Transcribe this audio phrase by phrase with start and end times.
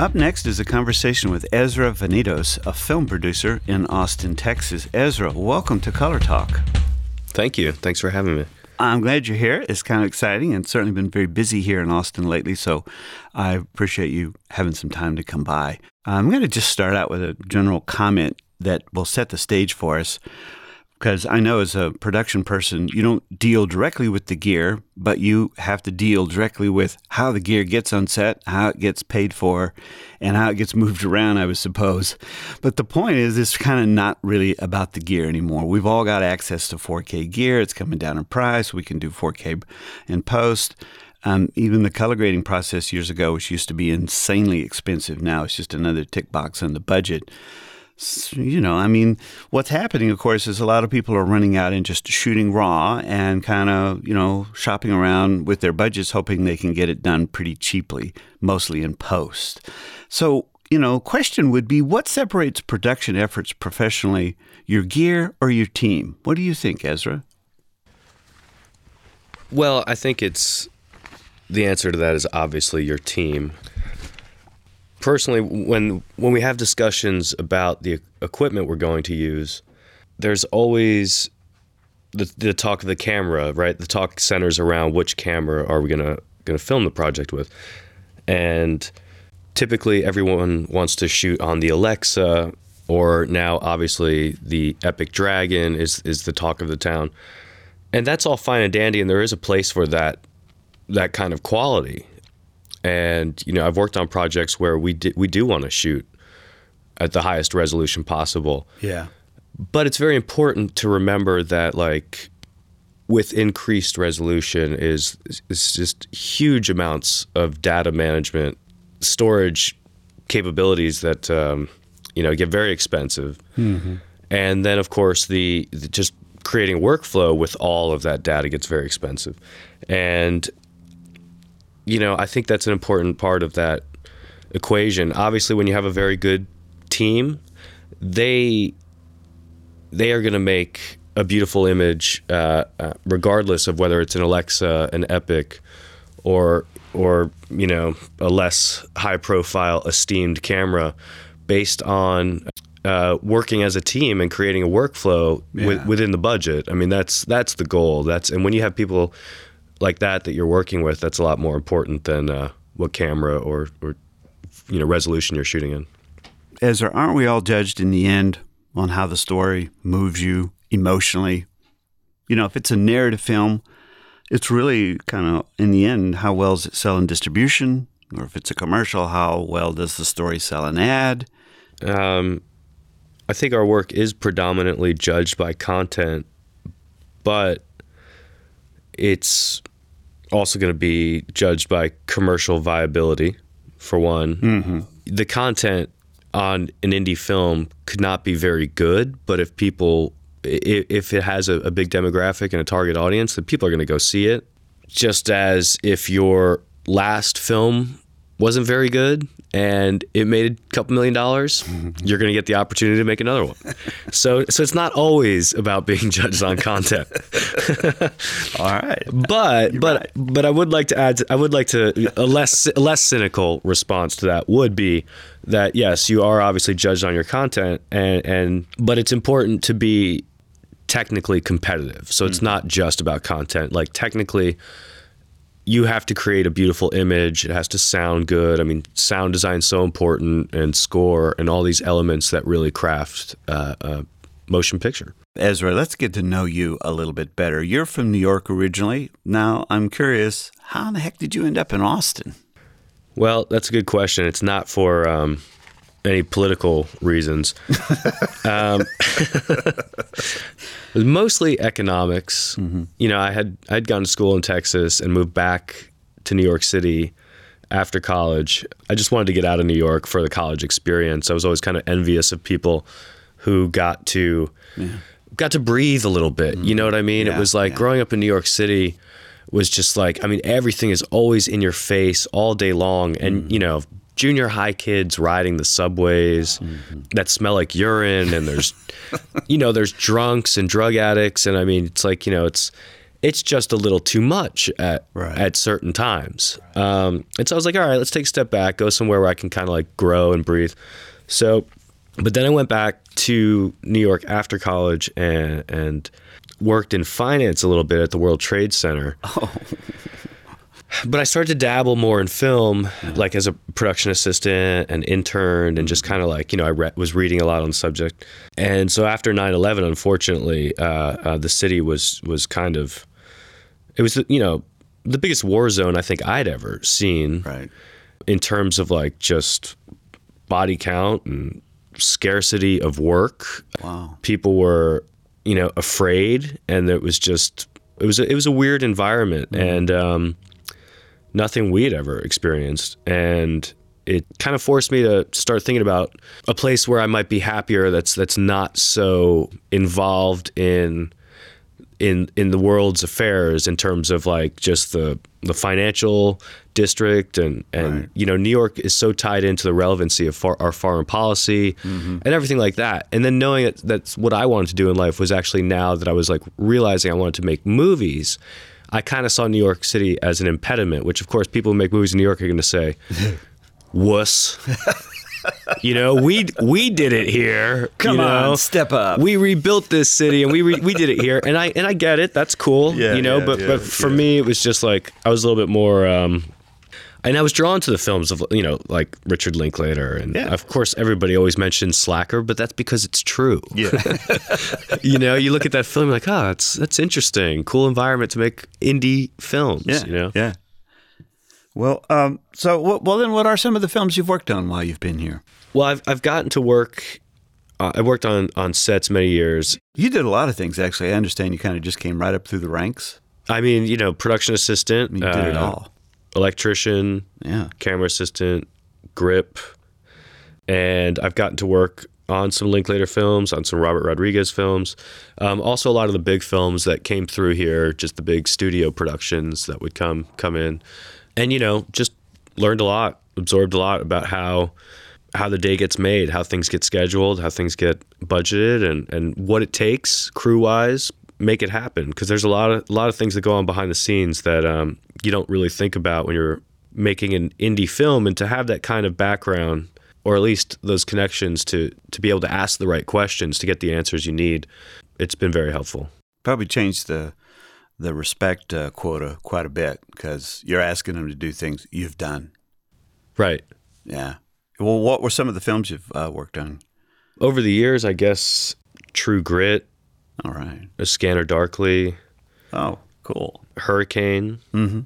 [0.00, 4.88] Up next is a conversation with Ezra Venetos, a film producer in Austin, Texas.
[4.94, 6.62] Ezra, welcome to Color Talk.
[7.26, 7.70] Thank you.
[7.70, 8.46] Thanks for having me.
[8.78, 9.62] I'm glad you're here.
[9.68, 12.82] It's kind of exciting and certainly been very busy here in Austin lately, so
[13.34, 15.78] I appreciate you having some time to come by.
[16.06, 19.74] I'm going to just start out with a general comment that will set the stage
[19.74, 20.18] for us
[21.00, 25.18] because I know as a production person, you don't deal directly with the gear, but
[25.18, 29.02] you have to deal directly with how the gear gets on set, how it gets
[29.02, 29.72] paid for,
[30.20, 32.18] and how it gets moved around, I would suppose.
[32.60, 35.64] But the point is, it's kind of not really about the gear anymore.
[35.64, 38.74] We've all got access to 4K gear, it's coming down in price.
[38.74, 39.62] We can do 4K
[40.06, 40.76] in post.
[41.24, 45.44] Um, even the color grading process years ago, which used to be insanely expensive, now
[45.44, 47.30] it's just another tick box on the budget
[48.32, 49.18] you know, I mean,
[49.50, 52.52] what's happening, of course, is a lot of people are running out and just shooting
[52.52, 56.88] raw and kind of, you know, shopping around with their budgets, hoping they can get
[56.88, 59.68] it done pretty cheaply, mostly in post.
[60.08, 65.66] So, you know, question would be what separates production efforts professionally, your gear or your
[65.66, 66.16] team?
[66.24, 67.24] What do you think, Ezra?
[69.52, 70.68] Well, I think it's
[71.50, 73.52] the answer to that is obviously your team
[75.00, 79.62] personally, when when we have discussions about the equipment we're going to use,
[80.18, 81.30] there's always
[82.12, 83.78] the, the talk of the camera, right?
[83.78, 87.50] The talk centers around which camera are we gonna gonna film the project with,
[88.28, 88.90] and
[89.54, 92.52] typically everyone wants to shoot on the Alexa,
[92.88, 97.10] or now obviously the Epic Dragon is is the talk of the town,
[97.92, 100.18] and that's all fine and dandy, and there is a place for that
[100.88, 102.04] that kind of quality
[102.82, 106.06] and you know I've worked on projects where we di- we do want to shoot
[106.98, 108.68] at the highest resolution possible.
[108.80, 109.06] Yeah.
[109.72, 112.30] But it's very important to remember that like
[113.08, 118.56] with increased resolution is is just huge amounts of data management
[119.00, 119.76] storage
[120.28, 121.68] capabilities that um,
[122.14, 123.38] you know get very expensive.
[123.58, 123.96] Mm-hmm.
[124.30, 126.14] And then of course the, the just
[126.44, 129.38] creating workflow with all of that data gets very expensive.
[129.88, 130.48] And
[131.90, 133.82] you know, I think that's an important part of that
[134.52, 135.12] equation.
[135.12, 136.46] Obviously, when you have a very good
[136.88, 137.40] team,
[138.00, 138.72] they
[139.92, 144.22] they are going to make a beautiful image, uh, uh, regardless of whether it's an
[144.22, 145.60] Alexa, an Epic,
[146.22, 146.64] or
[146.94, 150.94] or you know a less high profile, esteemed camera,
[151.48, 152.46] based on
[152.84, 155.84] uh, working as a team and creating a workflow yeah.
[155.86, 156.68] within the budget.
[156.68, 158.04] I mean, that's that's the goal.
[158.04, 159.12] That's and when you have people
[159.80, 163.36] like that that you're working with, that's a lot more important than uh, what camera
[163.38, 163.96] or, or
[164.68, 165.86] you know resolution you're shooting in.
[166.62, 168.38] Ezra, aren't we all judged in the end
[168.74, 171.46] on how the story moves you emotionally?
[172.28, 173.62] You know, if it's a narrative film,
[174.30, 178.24] it's really kind of in the end how well does it sell in distribution, or
[178.24, 181.28] if it's a commercial, how well does the story sell an ad?
[181.82, 182.42] Um,
[183.28, 186.26] I think our work is predominantly judged by content,
[187.24, 187.64] but
[188.98, 189.62] it's
[190.32, 193.36] also going to be judged by commercial viability,
[193.78, 194.36] for one.
[194.36, 194.80] Mm-hmm.
[195.06, 195.90] The content
[196.32, 200.12] on an indie film could not be very good, but if people,
[200.44, 203.80] if it has a, a big demographic and a target audience, then people are going
[203.80, 204.46] to go see it.
[204.86, 207.98] Just as if your last film
[208.40, 211.64] wasn't very good and it made a couple million dollars,
[212.04, 213.56] you're going to get the opportunity to make another one.
[214.12, 217.06] So, so it's not always about being judged on content.
[218.58, 220.10] All right, but you're but right.
[220.16, 221.20] but I would like to add.
[221.30, 225.04] I would like to a less a less cynical response to that would be
[225.46, 229.74] that yes, you are obviously judged on your content, and and but it's important to
[229.74, 230.24] be
[230.88, 232.10] technically competitive.
[232.12, 232.44] So it's mm.
[232.44, 233.72] not just about content.
[233.72, 234.58] Like technically
[235.66, 237.44] you have to create a beautiful image.
[237.44, 238.60] It has to sound good.
[238.60, 242.70] I mean, sound design is so important, and score, and all these elements that really
[242.70, 244.06] craft uh, a
[244.48, 245.14] motion picture.
[245.36, 247.62] Ezra, let's get to know you a little bit better.
[247.62, 249.10] You're from New York originally.
[249.24, 252.34] Now, I'm curious, how in the heck did you end up in Austin?
[253.14, 254.26] Well, that's a good question.
[254.26, 255.42] It's not for um,
[256.04, 257.54] any political reasons.
[258.44, 262.56] um, it was mostly economics.
[262.56, 262.84] Mm-hmm.
[262.98, 265.90] You know, I had I'd gone to school in Texas and moved back
[266.24, 267.12] to New York City
[267.70, 268.64] after college.
[268.88, 271.30] I just wanted to get out of New York for the college experience.
[271.30, 272.86] I was always kind of envious of people
[273.36, 274.88] who got to yeah.
[275.36, 276.56] got to breathe a little bit.
[276.56, 276.64] Mm-hmm.
[276.64, 277.26] You know what I mean?
[277.26, 277.78] Yeah, it was like yeah.
[277.78, 278.96] growing up in New York City
[279.50, 283.44] was just like I mean everything is always in your face all day long and
[283.44, 283.50] mm.
[283.50, 283.82] you know
[284.20, 287.00] junior high kids riding the subways mm-hmm.
[287.12, 288.74] that smell like urine and there's
[289.48, 292.70] you know there's drunks and drug addicts and i mean it's like you know it's
[293.22, 295.36] it's just a little too much at Right.
[295.38, 296.58] at certain times.
[296.74, 299.20] Um, and so I was like, all right, let's take a step back, go somewhere
[299.20, 300.72] where I can kind of like grow and breathe.
[301.26, 301.66] So,
[302.16, 306.10] but then I went back to New York after college and and
[306.62, 309.18] worked in finance a little bit at the World Trade Center.
[311.06, 315.78] But I started to dabble more in film, like as a production assistant and intern,
[315.78, 317.74] and just kind of like, you know, I re- was reading a lot on the
[317.74, 318.24] subject.
[318.58, 323.06] And so after 9 11, unfortunately, uh, uh, the city was, was kind of,
[323.96, 324.62] it was, you know,
[325.04, 327.70] the biggest war zone I think I'd ever seen Right.
[328.26, 329.76] in terms of like just
[330.48, 331.62] body count and
[331.96, 333.64] scarcity of work.
[333.82, 334.18] Wow.
[334.22, 335.04] People were,
[335.44, 337.68] you know, afraid, and it was just
[338.00, 340.36] it was a, it was a weird environment, and um,
[341.32, 343.72] nothing we'd ever experienced, and
[344.06, 346.14] it kind of forced me to start thinking about
[346.48, 347.90] a place where I might be happier.
[347.90, 351.12] That's that's not so involved in
[352.00, 356.40] in in the world's affairs in terms of like just the the financial
[356.74, 358.08] district and and Right.
[358.14, 361.74] you know New York is so tied into the relevancy of far, our foreign policy
[361.74, 362.18] mm-hmm.
[362.22, 364.96] and everything like that and then knowing that that's what I wanted to do in
[364.96, 368.38] life was actually now that I was like realizing I wanted to make movies
[368.92, 371.78] I kind of saw New York City as an impediment which of course people who
[371.78, 372.96] make movies in New York are going to say
[373.92, 374.58] wuss.
[375.82, 379.18] You know we we did it here Come you on, step up.
[379.20, 381.40] we rebuilt this city and we re- we did it here.
[381.42, 382.34] And I and I get it.
[382.34, 383.38] That's cool Yeah, you know?
[383.38, 385.70] yeah, but yeah, but for me it was just like I was a little bit
[385.72, 386.44] more um
[387.24, 390.52] and I was drawn to the films of you know like Richard Linklater and Yeah.
[390.52, 393.90] of course everybody always mentions Slacker but that's because it's true Yeah.
[395.02, 398.30] you know you look at that film you're like oh that's that's interesting cool environment
[398.32, 400.04] to make indie films yeah.
[400.06, 400.52] you know Yeah.
[401.74, 404.82] Well, um, so well then, what are some of the films you've worked on while
[404.82, 405.42] you've been here?
[405.72, 407.20] well I've I've gotten to work
[407.78, 411.10] uh, I worked on on sets many years You did a lot of things, actually.
[411.12, 413.20] I understand you kind of just came right up through the ranks.
[413.48, 415.92] I mean you know production assistant You did it uh, all.
[416.36, 417.68] Electrician Yeah.
[417.78, 418.68] camera assistant,
[419.14, 419.58] grip,
[420.68, 424.94] and I've gotten to work on some Linklater films, on some Robert Rodriguez films,
[425.38, 428.46] um, also a lot of the big films that came through here, just the big
[428.46, 430.80] studio productions that would come come in,
[431.36, 432.12] and you know, just
[432.56, 434.70] learned a lot, absorbed a lot about how
[435.34, 439.34] how the day gets made, how things get scheduled, how things get budgeted, and and
[439.36, 441.10] what it takes crew wise
[441.40, 443.66] make it happen because there's a lot of a lot of things that go on
[443.66, 446.60] behind the scenes that um, you don't really think about when you're
[446.92, 449.88] making an indie film and to have that kind of background
[450.24, 453.66] or at least those connections to to be able to ask the right questions to
[453.66, 454.66] get the answers you need
[455.18, 456.08] it's been very helpful
[456.42, 457.34] Probably changed the
[457.98, 462.16] the respect uh, quota quite a bit because you're asking them to do things you've
[462.16, 462.52] done.
[463.36, 463.62] right
[464.04, 464.36] Yeah.
[464.78, 466.80] Well, what were some of the films you've uh, worked on?
[467.40, 468.76] over the years i guess
[469.12, 469.88] true grit
[470.44, 470.88] All right.
[470.98, 472.16] a scanner darkly
[472.72, 473.62] Oh, cool.
[473.76, 475.00] hurricane Mm-hmm.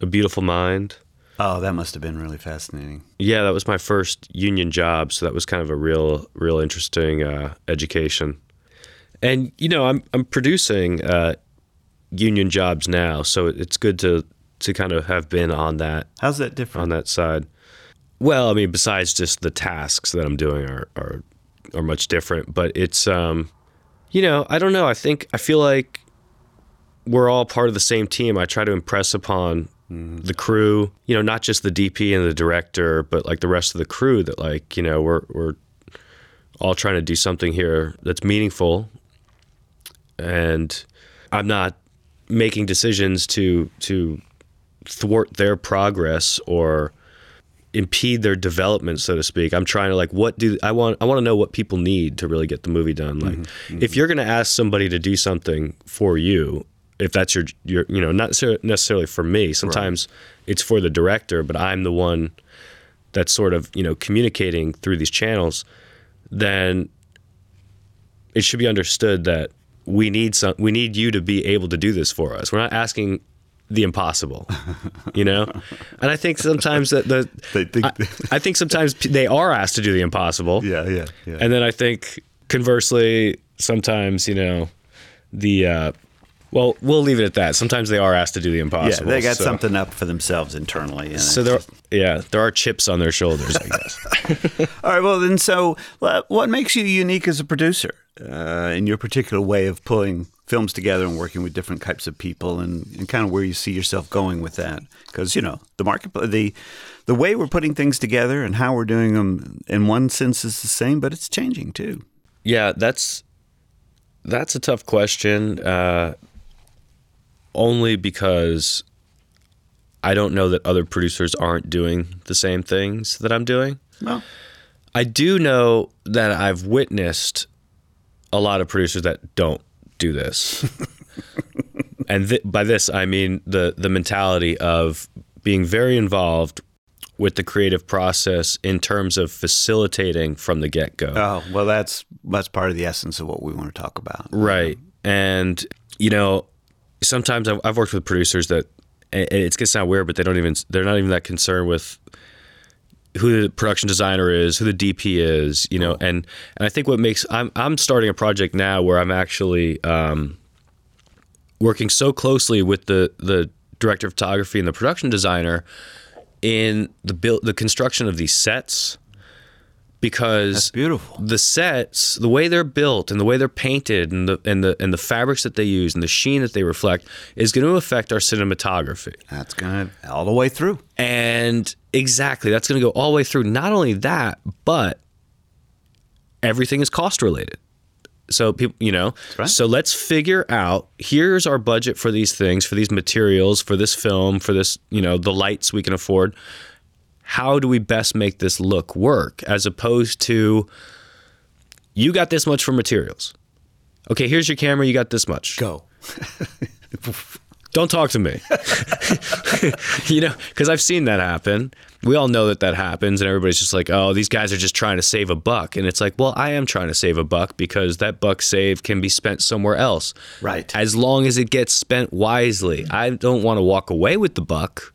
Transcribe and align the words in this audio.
a 0.00 0.06
beautiful 0.06 0.42
mind 0.42 0.96
Oh, 1.38 1.60
that 1.60 1.74
must 1.74 1.92
have 1.94 2.00
been 2.02 2.18
really 2.18 2.38
fascinating. 2.38 3.02
yeah 3.18 3.42
that 3.42 3.50
was 3.52 3.66
my 3.68 3.78
first 3.78 4.28
union 4.34 4.70
job 4.70 5.12
so 5.12 5.26
that 5.26 5.34
was 5.34 5.44
kind 5.46 5.62
of 5.62 5.70
a 5.70 5.76
real 5.76 6.26
real 6.34 6.58
interesting 6.58 7.22
uh, 7.22 7.54
education 7.68 8.40
and 9.22 9.52
you 9.58 9.68
know 9.68 9.86
i'm 9.86 10.02
i'm 10.14 10.24
producing 10.24 11.04
uh, 11.04 11.34
union 12.10 12.48
jobs 12.50 12.88
now 12.88 13.22
so 13.22 13.46
it's 13.46 13.76
good 13.76 13.98
to 13.98 14.24
to 14.58 14.72
kind 14.72 14.92
of 14.92 15.04
have 15.06 15.28
been 15.28 15.50
on 15.50 15.76
that 15.76 16.06
How's 16.20 16.38
that 16.38 16.54
different? 16.54 16.82
on 16.84 16.88
that 16.90 17.06
side 17.08 17.46
well 18.18 18.48
i 18.50 18.54
mean 18.54 18.70
besides 18.70 19.12
just 19.12 19.42
the 19.42 19.50
tasks 19.50 20.12
that 20.12 20.24
i'm 20.24 20.36
doing 20.36 20.64
are 20.68 20.88
are 20.96 21.22
are 21.74 21.82
much 21.82 22.08
different 22.08 22.54
but 22.54 22.72
it's 22.74 23.06
um 23.06 23.50
you 24.10 24.22
know 24.22 24.46
i 24.48 24.58
don't 24.58 24.72
know. 24.72 24.86
I 24.86 24.94
think 24.94 25.26
i 25.32 25.36
feel 25.38 25.58
like 25.58 26.00
we're 27.06 27.30
all 27.30 27.44
part 27.44 27.68
of 27.68 27.74
the 27.74 27.80
same 27.80 28.08
team. 28.08 28.36
I 28.36 28.46
try 28.46 28.64
to 28.64 28.72
impress 28.72 29.14
upon 29.14 29.68
mm-hmm. 29.90 30.18
the 30.18 30.34
crew 30.34 30.90
you 31.06 31.14
know 31.14 31.22
not 31.22 31.42
just 31.42 31.62
the 31.62 31.70
dp 31.70 32.16
and 32.16 32.28
the 32.28 32.34
director 32.34 33.04
but 33.04 33.24
like 33.24 33.40
the 33.40 33.48
rest 33.48 33.74
of 33.74 33.78
the 33.78 33.84
crew 33.84 34.22
that 34.24 34.38
like 34.38 34.76
you 34.76 34.82
know 34.82 35.00
we're 35.00 35.22
we're 35.28 35.54
all 36.60 36.74
trying 36.74 36.94
to 36.94 37.02
do 37.02 37.14
something 37.14 37.52
here 37.52 37.94
that's 38.02 38.24
meaningful. 38.24 38.88
And 40.18 40.84
i'm 41.32 41.46
not 41.46 41.76
making 42.28 42.66
decisions 42.66 43.26
to 43.26 43.70
to 43.80 44.20
thwart 44.84 45.34
their 45.36 45.56
progress 45.56 46.40
or 46.46 46.92
impede 47.72 48.22
their 48.22 48.36
development 48.36 49.00
so 49.00 49.16
to 49.16 49.22
speak. 49.22 49.52
I'm 49.52 49.64
trying 49.64 49.90
to 49.90 49.96
like 49.96 50.12
what 50.12 50.38
do 50.38 50.58
i 50.62 50.72
want 50.72 50.96
i 51.00 51.04
want 51.04 51.18
to 51.18 51.22
know 51.22 51.36
what 51.36 51.52
people 51.52 51.78
need 51.78 52.18
to 52.18 52.28
really 52.28 52.46
get 52.46 52.62
the 52.62 52.70
movie 52.70 52.94
done. 52.94 53.18
Like 53.20 53.32
mm-hmm. 53.32 53.42
Mm-hmm. 53.74 53.82
if 53.82 53.96
you're 53.96 54.06
going 54.06 54.16
to 54.18 54.24
ask 54.24 54.54
somebody 54.54 54.88
to 54.88 54.98
do 54.98 55.16
something 55.16 55.74
for 55.84 56.16
you 56.16 56.64
if 56.98 57.12
that's 57.12 57.34
your 57.34 57.44
your 57.64 57.84
you 57.88 58.00
know 58.00 58.12
not 58.12 58.30
necessarily 58.62 59.06
for 59.06 59.22
me 59.22 59.52
sometimes 59.52 60.08
it's 60.46 60.62
for 60.62 60.80
the 60.80 60.88
director 60.88 61.42
but 61.42 61.54
i'm 61.54 61.82
the 61.82 61.92
one 61.92 62.30
that's 63.12 63.32
sort 63.32 63.52
of 63.52 63.70
you 63.74 63.82
know 63.82 63.94
communicating 63.94 64.72
through 64.72 64.96
these 64.96 65.10
channels 65.10 65.66
then 66.30 66.88
it 68.34 68.44
should 68.44 68.58
be 68.58 68.66
understood 68.66 69.24
that 69.24 69.50
we 69.86 70.10
need 70.10 70.34
some 70.34 70.54
we 70.58 70.70
need 70.70 70.94
you 70.94 71.10
to 71.10 71.22
be 71.22 71.44
able 71.46 71.68
to 71.68 71.76
do 71.76 71.92
this 71.92 72.12
for 72.12 72.34
us. 72.34 72.52
We're 72.52 72.58
not 72.58 72.72
asking 72.72 73.20
the 73.68 73.82
impossible 73.82 74.48
you 75.14 75.24
know 75.24 75.44
and 76.00 76.10
i 76.10 76.16
think 76.16 76.38
sometimes 76.38 76.90
that 76.90 77.08
the 77.08 77.28
They 77.52 77.64
think- 77.64 77.84
I, 77.86 77.92
I 78.36 78.38
think 78.38 78.56
sometimes 78.56 78.94
they 78.94 79.26
are 79.26 79.52
asked 79.52 79.74
to 79.76 79.82
do 79.82 79.92
the 79.92 80.00
impossible 80.02 80.64
yeah, 80.64 80.88
yeah, 80.88 81.06
yeah. 81.26 81.38
and 81.40 81.52
then 81.52 81.62
i 81.62 81.70
think 81.70 82.20
conversely 82.48 83.38
sometimes 83.58 84.28
you 84.28 84.34
know 84.34 84.68
the 85.32 85.66
uh 85.66 85.92
well 86.52 86.76
we'll 86.80 87.02
leave 87.02 87.18
it 87.18 87.24
at 87.24 87.34
that 87.34 87.56
sometimes 87.56 87.88
they 87.88 87.98
are 87.98 88.14
asked 88.14 88.34
to 88.34 88.40
do 88.40 88.52
the 88.52 88.60
impossible. 88.60 89.08
yeah, 89.08 89.14
they 89.14 89.20
got 89.20 89.36
so, 89.36 89.44
something 89.44 89.74
up 89.74 89.92
for 89.92 90.04
themselves 90.04 90.54
internally. 90.54 91.18
So 91.18 91.42
there 91.42 91.56
just- 91.56 91.70
yeah 91.90 92.22
there 92.30 92.40
are 92.40 92.52
chips 92.52 92.86
on 92.88 93.00
their 93.00 93.12
shoulders 93.12 93.56
i 93.56 93.66
guess 93.66 93.98
All 94.84 94.92
right. 94.92 95.02
Well, 95.02 95.20
then, 95.20 95.38
so 95.38 95.76
what 96.00 96.48
makes 96.48 96.74
you 96.76 96.84
unique 96.84 97.28
as 97.28 97.38
a 97.40 97.44
producer 97.44 97.90
uh, 98.20 98.72
in 98.76 98.86
your 98.86 98.96
particular 98.96 99.40
way 99.40 99.66
of 99.66 99.84
pulling 99.84 100.26
films 100.46 100.72
together 100.72 101.04
and 101.04 101.18
working 101.18 101.42
with 101.42 101.52
different 101.52 101.82
types 101.82 102.06
of 102.06 102.16
people, 102.16 102.60
and, 102.60 102.86
and 102.96 103.08
kind 103.08 103.24
of 103.24 103.30
where 103.30 103.44
you 103.44 103.52
see 103.52 103.72
yourself 103.72 104.08
going 104.10 104.40
with 104.40 104.56
that? 104.56 104.82
Because 105.06 105.34
you 105.34 105.42
know 105.42 105.60
the 105.76 105.84
market, 105.84 106.12
the 106.14 106.54
the 107.06 107.14
way 107.14 107.34
we're 107.34 107.46
putting 107.46 107.74
things 107.74 107.98
together 107.98 108.44
and 108.44 108.56
how 108.56 108.74
we're 108.74 108.84
doing 108.84 109.14
them 109.14 109.60
in 109.66 109.86
one 109.86 110.08
sense 110.08 110.44
is 110.44 110.62
the 110.62 110.68
same, 110.68 111.00
but 111.00 111.12
it's 111.12 111.28
changing 111.28 111.72
too. 111.72 112.04
Yeah, 112.44 112.72
that's 112.76 113.22
that's 114.24 114.54
a 114.54 114.60
tough 114.60 114.86
question. 114.86 115.60
Uh, 115.60 116.14
only 117.54 117.96
because 117.96 118.84
I 120.02 120.14
don't 120.14 120.34
know 120.34 120.50
that 120.50 120.64
other 120.66 120.84
producers 120.84 121.34
aren't 121.34 121.70
doing 121.70 122.20
the 122.26 122.34
same 122.34 122.62
things 122.62 123.18
that 123.18 123.32
I'm 123.32 123.44
doing. 123.44 123.80
Well, 124.02 124.22
I 124.94 125.04
do 125.04 125.38
know 125.38 125.90
that 126.04 126.30
I've 126.30 126.66
witnessed 126.66 127.46
a 128.32 128.40
lot 128.40 128.60
of 128.60 128.68
producers 128.68 129.02
that 129.02 129.34
don't 129.34 129.60
do 129.98 130.12
this. 130.12 130.64
and 132.08 132.28
th- 132.28 132.42
by 132.44 132.64
this 132.64 132.88
I 132.88 133.06
mean 133.06 133.40
the 133.46 133.74
the 133.76 133.88
mentality 133.88 134.56
of 134.58 135.08
being 135.42 135.64
very 135.64 135.96
involved 135.96 136.60
with 137.18 137.36
the 137.36 137.42
creative 137.42 137.86
process 137.86 138.58
in 138.62 138.78
terms 138.78 139.16
of 139.16 139.32
facilitating 139.32 140.36
from 140.36 140.60
the 140.60 140.68
get-go. 140.68 141.12
oh, 141.16 141.42
well, 141.52 141.64
that's 141.64 142.04
that's 142.24 142.48
part 142.48 142.68
of 142.70 142.76
the 142.76 142.84
essence 142.84 143.20
of 143.20 143.26
what 143.26 143.42
we 143.42 143.54
want 143.54 143.74
to 143.74 143.80
talk 143.80 143.98
about. 143.98 144.26
Right. 144.30 144.78
And, 145.02 145.64
you 145.98 146.10
know, 146.10 146.46
sometimes 147.02 147.48
I've, 147.48 147.60
I've 147.64 147.76
worked 147.76 147.94
with 147.94 148.04
producers 148.04 148.48
that, 148.48 148.66
and 149.12 149.26
it's 149.30 149.56
going 149.56 149.66
to 149.66 149.70
sound 149.70 149.88
weird, 149.88 150.06
but 150.06 150.16
they 150.16 150.24
don't 150.24 150.36
even, 150.36 150.54
they're 150.68 150.84
not 150.84 150.98
even 150.98 151.10
that 151.10 151.24
concerned 151.24 151.68
with 151.68 151.98
who 153.18 153.42
the 153.42 153.50
production 153.50 153.86
designer 153.86 154.30
is, 154.30 154.58
who 154.58 154.70
the 154.70 154.72
DP 154.72 155.18
is, 155.18 155.66
you 155.70 155.78
know, 155.78 155.92
and, 156.00 156.26
and 156.56 156.66
I 156.66 156.68
think 156.68 156.88
what 156.88 157.00
makes, 157.00 157.24
I'm, 157.30 157.50
I'm 157.56 157.78
starting 157.78 158.10
a 158.10 158.14
project 158.14 158.54
now 158.54 158.82
where 158.82 158.98
I'm 158.98 159.10
actually 159.10 159.82
um, 159.84 160.38
working 161.60 161.90
so 161.90 162.12
closely 162.12 162.62
with 162.62 162.86
the, 162.86 163.12
the 163.18 163.50
director 163.78 164.06
of 164.06 164.12
photography 164.12 164.58
and 164.58 164.68
the 164.68 164.72
production 164.72 165.10
designer 165.10 165.64
in 166.42 166.88
the 167.04 167.14
build, 167.14 167.40
the 167.42 167.54
construction 167.54 168.08
of 168.08 168.16
these 168.16 168.34
sets 168.34 168.98
because 170.06 170.54
That's 170.54 170.70
beautiful. 170.70 171.18
the 171.18 171.36
sets, 171.36 172.14
the 172.14 172.28
way 172.28 172.46
they're 172.46 172.62
built 172.62 173.10
and 173.10 173.18
the 173.18 173.24
way 173.24 173.36
they're 173.36 173.48
painted 173.48 174.12
and 174.12 174.28
the 174.28 174.40
and 174.44 174.62
the 174.62 174.76
and 174.78 174.92
the 174.92 174.98
fabrics 174.98 175.42
that 175.42 175.56
they 175.56 175.64
use 175.64 175.94
and 175.94 176.02
the 176.02 176.06
sheen 176.06 176.42
that 176.42 176.52
they 176.52 176.62
reflect 176.62 177.08
is 177.34 177.50
going 177.50 177.66
to 177.66 177.74
affect 177.74 178.12
our 178.12 178.20
cinematography. 178.20 179.14
That's 179.28 179.52
gonna 179.52 179.90
all 180.08 180.24
the 180.24 180.32
way 180.32 180.48
through. 180.48 180.78
And 180.96 181.74
exactly, 181.92 182.52
that's 182.52 182.68
going 182.68 182.80
to 182.80 182.86
go 182.86 182.90
all 182.90 183.10
the 183.10 183.16
way 183.16 183.24
through. 183.24 183.42
Not 183.42 183.72
only 183.72 183.94
that, 183.94 184.38
but 184.64 185.00
everything 186.40 186.82
is 186.82 186.88
cost 186.88 187.20
related. 187.20 187.58
So 188.30 188.52
people, 188.52 188.76
you 188.78 188.92
know, 188.92 189.12
right. 189.38 189.48
so 189.48 189.66
let's 189.66 189.92
figure 189.92 190.46
out 190.48 190.86
here's 190.98 191.48
our 191.48 191.58
budget 191.58 191.98
for 191.98 192.12
these 192.12 192.32
things, 192.32 192.64
for 192.64 192.76
these 192.76 192.92
materials, 192.92 193.60
for 193.60 193.76
this 193.76 193.92
film, 193.92 194.38
for 194.38 194.52
this, 194.52 194.78
you 194.90 195.02
know, 195.02 195.18
the 195.18 195.32
lights 195.32 195.72
we 195.72 195.82
can 195.82 195.92
afford. 195.92 196.36
How 197.28 197.58
do 197.58 197.66
we 197.68 197.78
best 197.78 198.14
make 198.14 198.38
this 198.38 198.60
look 198.60 198.94
work 198.94 199.42
as 199.42 199.66
opposed 199.66 200.20
to 200.22 200.68
you 201.92 202.12
got 202.12 202.30
this 202.30 202.46
much 202.46 202.62
for 202.62 202.72
materials. 202.72 203.34
Okay, 204.10 204.28
here's 204.28 204.48
your 204.48 204.56
camera, 204.56 204.86
you 204.86 204.92
got 204.92 205.10
this 205.10 205.26
much. 205.26 205.56
Go. 205.56 205.82
Don't 207.72 207.90
talk 207.90 208.10
to 208.10 208.18
me. 208.18 208.40
you 210.06 210.20
know, 210.20 210.34
because 210.50 210.68
I've 210.68 210.80
seen 210.80 211.04
that 211.06 211.20
happen. 211.20 211.72
We 212.04 212.14
all 212.14 212.28
know 212.28 212.46
that 212.46 212.60
that 212.60 212.74
happens, 212.74 213.20
and 213.20 213.28
everybody's 213.28 213.58
just 213.58 213.74
like, 213.74 213.90
oh, 213.90 214.12
these 214.12 214.28
guys 214.28 214.52
are 214.52 214.56
just 214.56 214.74
trying 214.74 214.96
to 214.96 215.02
save 215.02 215.28
a 215.28 215.34
buck. 215.34 215.76
And 215.76 215.86
it's 215.86 216.00
like, 216.00 216.14
well, 216.18 216.32
I 216.36 216.52
am 216.52 216.64
trying 216.64 216.88
to 216.88 216.94
save 216.94 217.18
a 217.18 217.24
buck 217.24 217.56
because 217.56 217.96
that 217.96 218.20
buck 218.20 218.40
saved 218.40 218.84
can 218.84 219.00
be 219.00 219.08
spent 219.08 219.42
somewhere 219.42 219.76
else. 219.76 220.14
Right. 220.40 220.74
As 220.76 220.94
long 220.94 221.26
as 221.26 221.38
it 221.38 221.50
gets 221.50 221.72
spent 221.72 222.12
wisely. 222.12 222.86
I 222.90 223.10
don't 223.10 223.42
want 223.42 223.58
to 223.58 223.62
walk 223.62 223.90
away 223.90 224.16
with 224.16 224.36
the 224.36 224.42
buck. 224.42 224.94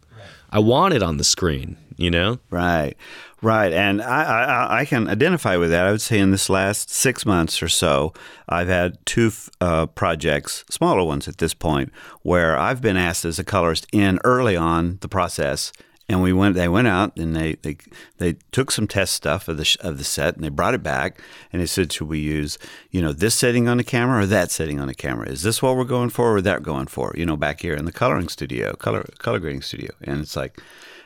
I 0.49 0.59
want 0.59 0.93
it 0.93 1.03
on 1.03 1.17
the 1.17 1.23
screen, 1.23 1.77
you 2.01 2.11
know? 2.11 2.39
Right, 2.49 2.95
right, 3.41 3.71
and 3.71 4.01
I, 4.01 4.23
I 4.23 4.79
I 4.79 4.85
can 4.85 5.07
identify 5.07 5.55
with 5.57 5.69
that. 5.69 5.85
I 5.85 5.91
would 5.91 6.01
say 6.01 6.19
in 6.19 6.31
this 6.31 6.49
last 6.49 6.89
six 6.89 7.25
months 7.25 7.61
or 7.61 7.69
so, 7.69 8.13
I've 8.49 8.67
had 8.67 8.97
two 9.05 9.31
uh, 9.59 9.85
projects, 9.85 10.65
smaller 10.69 11.03
ones 11.03 11.27
at 11.27 11.37
this 11.37 11.53
point, 11.53 11.91
where 12.23 12.57
I've 12.57 12.81
been 12.81 12.97
asked 12.97 13.25
as 13.25 13.39
a 13.39 13.43
colorist 13.43 13.87
in 13.91 14.19
early 14.23 14.57
on 14.57 14.97
the 15.01 15.07
process, 15.07 15.71
and 16.11 16.21
we 16.21 16.33
went. 16.33 16.55
They 16.55 16.67
went 16.67 16.87
out 16.87 17.15
and 17.17 17.35
they 17.35 17.55
they 17.61 17.77
they 18.17 18.33
took 18.51 18.71
some 18.71 18.87
test 18.87 19.13
stuff 19.13 19.47
of 19.47 19.57
the 19.57 19.77
of 19.79 19.97
the 19.97 20.03
set 20.03 20.35
and 20.35 20.43
they 20.43 20.49
brought 20.49 20.73
it 20.73 20.83
back 20.83 21.21
and 21.51 21.61
they 21.61 21.65
said, 21.65 21.91
should 21.93 22.07
we 22.07 22.19
use 22.19 22.57
you 22.89 23.01
know 23.01 23.13
this 23.13 23.35
setting 23.35 23.67
on 23.67 23.77
the 23.77 23.83
camera 23.83 24.23
or 24.23 24.25
that 24.25 24.51
setting 24.51 24.79
on 24.79 24.87
the 24.87 24.95
camera? 24.95 25.29
Is 25.29 25.43
this 25.43 25.61
what 25.61 25.77
we're 25.77 25.85
going 25.85 26.09
for 26.09 26.35
or 26.35 26.41
that 26.41 26.63
going 26.63 26.87
for? 26.87 27.13
You 27.15 27.25
know, 27.25 27.37
back 27.37 27.61
here 27.61 27.75
in 27.75 27.85
the 27.85 27.91
coloring 27.91 28.27
studio, 28.27 28.73
color 28.73 29.05
color 29.19 29.39
grading 29.39 29.61
studio, 29.61 29.91
and 30.03 30.21
it's 30.21 30.35
like 30.35 30.59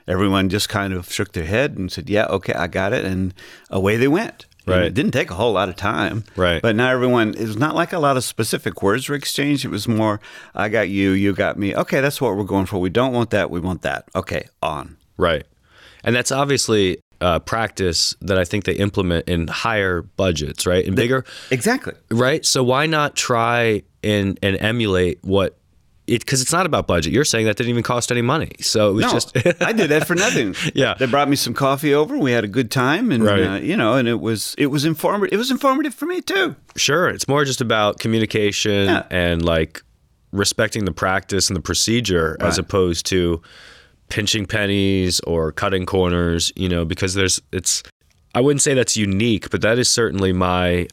everyone 0.08 0.50
just 0.50 0.70
kind 0.70 0.94
of 0.94 1.12
shook 1.12 1.32
their 1.34 1.46
head 1.46 1.78
and 1.78 1.92
said, 1.92 2.10
"Yeah, 2.10 2.26
okay, 2.28 2.54
I 2.54 2.68
got 2.68 2.94
it," 2.94 3.06
and 3.06 3.34
away 3.70 3.98
they 3.98 4.08
went. 4.08 4.46
And 4.68 4.74
Right. 4.76 4.86
it 4.86 4.96
didn't 4.96 5.12
take 5.12 5.30
a 5.30 5.36
whole 5.36 5.54
lot 5.54 5.70
of 5.70 5.76
time. 5.76 6.24
Right. 6.36 6.60
But 6.60 6.76
now 6.76 6.90
everyone, 6.90 7.36
it 7.36 7.46
was 7.46 7.56
not 7.58 7.76
like 7.76 7.94
a 7.94 8.00
lot 8.00 8.18
of 8.18 8.24
specific 8.24 8.82
words 8.82 9.08
were 9.08 9.16
exchanged. 9.16 9.64
It 9.64 9.68
was 9.70 9.88
more, 9.88 10.20
I 10.56 10.70
got 10.70 10.90
you, 10.90 11.12
you 11.12 11.34
got 11.34 11.60
me. 11.60 11.76
Okay, 11.76 12.02
that's 12.02 12.20
what 12.20 12.36
we're 12.36 12.46
going 12.46 12.66
for. 12.66 12.80
We 12.80 12.90
don't 12.90 13.14
want 13.14 13.30
that. 13.30 13.52
We 13.52 13.60
want 13.60 13.84
that. 13.84 14.06
Okay, 14.16 14.48
on. 14.64 14.98
Right. 15.18 15.46
And 16.04 16.16
that's 16.16 16.32
obviously 16.32 16.98
uh, 17.22 17.38
practice 17.40 18.16
that 18.22 18.40
I 18.40 18.44
think 18.44 18.64
they 18.66 18.74
implement 18.74 19.30
in 19.30 19.48
higher 19.50 20.02
budgets, 20.02 20.66
right? 20.66 20.84
In 20.84 20.96
bigger, 20.96 21.26
Exactly. 21.52 21.94
right? 22.10 22.44
So 22.44 22.64
why 22.64 22.88
not 22.88 23.16
try 23.16 23.84
and, 24.04 24.40
and 24.42 24.58
emulate 24.60 25.20
what 25.22 25.60
it, 26.08 26.20
because 26.20 26.42
it's 26.42 26.52
not 26.52 26.66
about 26.66 26.86
budget. 26.88 27.12
You're 27.14 27.26
saying 27.26 27.46
that 27.48 27.58
didn't 27.58 27.70
even 27.72 27.84
cost 27.84 28.12
any 28.12 28.22
money. 28.22 28.52
So 28.62 28.92
it 28.92 28.94
was 28.94 29.06
No, 29.06 29.12
just, 29.12 29.38
I 29.62 29.72
did 29.74 29.90
that 29.90 30.06
for 30.08 30.16
nothing. 30.16 30.56
Yeah. 30.76 30.94
they 30.94 31.06
brought 31.08 31.28
me 31.30 31.36
some 31.36 31.54
coffee 31.54 31.94
over. 31.94 32.18
We 32.18 32.32
had 32.32 32.44
a 32.44 32.48
good 32.48 32.70
time, 32.70 33.12
and 33.12 33.24
Right. 33.24 33.44
uh, 33.44 33.56
you 33.56 33.76
know, 33.76 33.96
and 33.96 34.08
it 34.08 34.20
was 34.20 34.54
it 34.58 34.68
was 34.68 34.86
informative. 34.86 35.34
It 35.34 35.38
was 35.38 35.50
informative 35.52 35.94
for 35.94 36.06
me 36.06 36.22
too. 36.22 36.56
sure. 36.76 37.08
It's 37.10 37.28
more 37.28 37.44
just 37.46 37.60
about 37.62 38.00
communication 38.00 38.86
Yeah. 38.86 39.04
and 39.10 39.44
like 39.44 39.82
respecting 40.32 40.86
the 40.86 40.92
practice 40.92 41.50
and 41.50 41.56
the 41.56 41.62
procedure 41.62 42.36
as 42.42 42.58
opposed 42.58 43.06
to 43.08 43.42
pinching 44.10 44.46
pennies 44.46 45.20
or 45.22 45.52
cutting 45.52 45.86
corners, 45.86 46.52
you 46.56 46.68
know, 46.70 46.84
because 46.86 47.14
there's, 47.14 47.42
it's, 47.54 47.82
I 48.36 48.42
wouldn't 48.42 48.62
say 48.62 48.74
that's 48.74 48.98
unique, 48.98 49.50
but 49.50 49.62
that 49.62 49.80
is 49.80 49.90
certainly 49.90 50.34
my, 50.34 50.88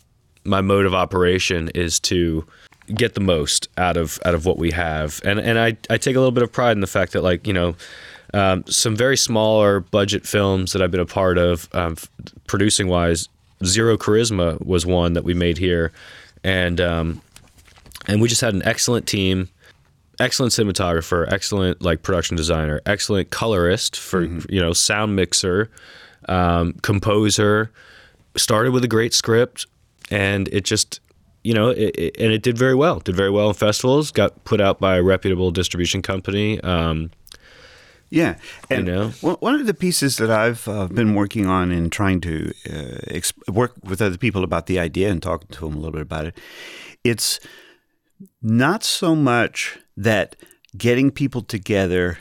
my 0.45 0.61
mode 0.61 0.87
of 0.87 0.95
operation 0.95 1.71
is 1.75 1.99
to 2.01 2.47
get 2.95 3.15
the 3.15 3.21
most 3.21 3.69
out 3.79 3.97
of 3.97 4.19
out 4.25 4.35
of 4.35 4.45
what 4.47 4.59
we 4.59 4.71
have. 4.73 5.21
And 5.25 5.39
and 5.39 5.59
I, 5.59 5.77
I 5.91 5.99
take 5.99 6.17
a 6.17 6.19
little 6.19 6.33
bit 6.33 6.43
of 6.43 6.53
pride 6.53 6.73
in 6.73 6.81
the 6.81 6.87
fact 6.87 7.13
that 7.13 7.23
like 7.23 7.47
you 7.47 7.53
know 7.53 7.75
um, 8.35 8.65
some 8.67 8.97
very 8.97 9.17
smaller 9.17 9.81
budget 9.81 10.27
films 10.27 10.73
that 10.73 10.83
I've 10.83 10.91
been 10.91 11.01
a 11.01 11.07
part 11.07 11.39
of 11.39 11.69
um, 11.75 11.97
producing 12.47 12.89
wise 12.89 13.29
Zero 13.65 13.97
Charisma 13.97 14.65
was 14.65 14.87
one 14.87 15.13
that 15.13 15.25
we 15.25 15.35
made 15.35 15.59
here. 15.59 15.93
And 16.43 16.81
um, 16.81 17.23
and 18.07 18.21
we 18.21 18.29
just 18.29 18.41
had 18.41 18.55
an 18.55 18.63
excellent 18.65 19.07
team 19.07 19.49
excellent 20.21 20.53
cinematographer 20.53 21.27
excellent 21.33 21.81
like 21.83 22.03
production 22.03 22.37
designer 22.37 22.81
excellent 22.85 23.31
colorist 23.31 23.99
for 23.99 24.23
you 24.23 24.61
know 24.61 24.73
sound 24.73 25.17
mixer 25.17 25.71
um, 26.29 26.73
composer. 26.83 27.71
Started 28.37 28.73
with 28.73 28.83
a 28.83 28.89
great 28.89 29.13
script 29.13 29.67
and 30.11 30.49
it 30.49 30.65
just 30.65 31.01
you 31.45 31.55
know 31.55 31.69
it, 31.71 31.95
it, 31.97 32.17
and 32.19 32.33
it 32.33 32.43
did 32.43 32.57
very 32.59 32.75
well 32.75 32.99
did 33.01 33.17
very 33.17 33.31
well 33.31 33.49
in 33.49 33.55
festivals 33.55 34.11
got 34.11 34.45
put 34.45 34.61
out 34.61 34.79
by 34.81 34.97
a 34.97 35.03
reputable 35.03 35.51
distribution 35.51 36.01
company 36.03 36.61
um, 36.61 37.11
Yeah, 38.11 38.35
and 38.71 38.87
know? 38.87 39.09
one- 39.23 39.37
one 39.41 39.55
of 39.61 39.67
the 39.67 39.75
pieces 39.75 40.17
that 40.19 40.31
I've 40.31 40.69
uh, 40.69 40.87
been 40.89 41.15
working 41.15 41.47
on 41.47 41.73
in 41.73 41.89
trying 41.91 42.21
to 42.23 42.53
uh, 42.69 43.01
exp- 43.19 43.49
work 43.53 43.73
with 43.83 44.03
other 44.03 44.19
people 44.19 44.45
about 44.45 44.67
the 44.67 44.79
idea 44.79 45.11
and 45.11 45.23
talking 45.23 45.49
to 45.53 45.61
them 45.65 45.75
a 45.75 45.77
little 45.77 45.93
bit 45.93 46.03
about 46.03 46.27
it, 46.27 46.35
it's 47.05 47.41
not 48.43 48.85
so 48.85 49.15
much 49.17 49.79
that 49.97 50.37
getting 50.77 51.11
people 51.11 51.41
together 51.43 52.19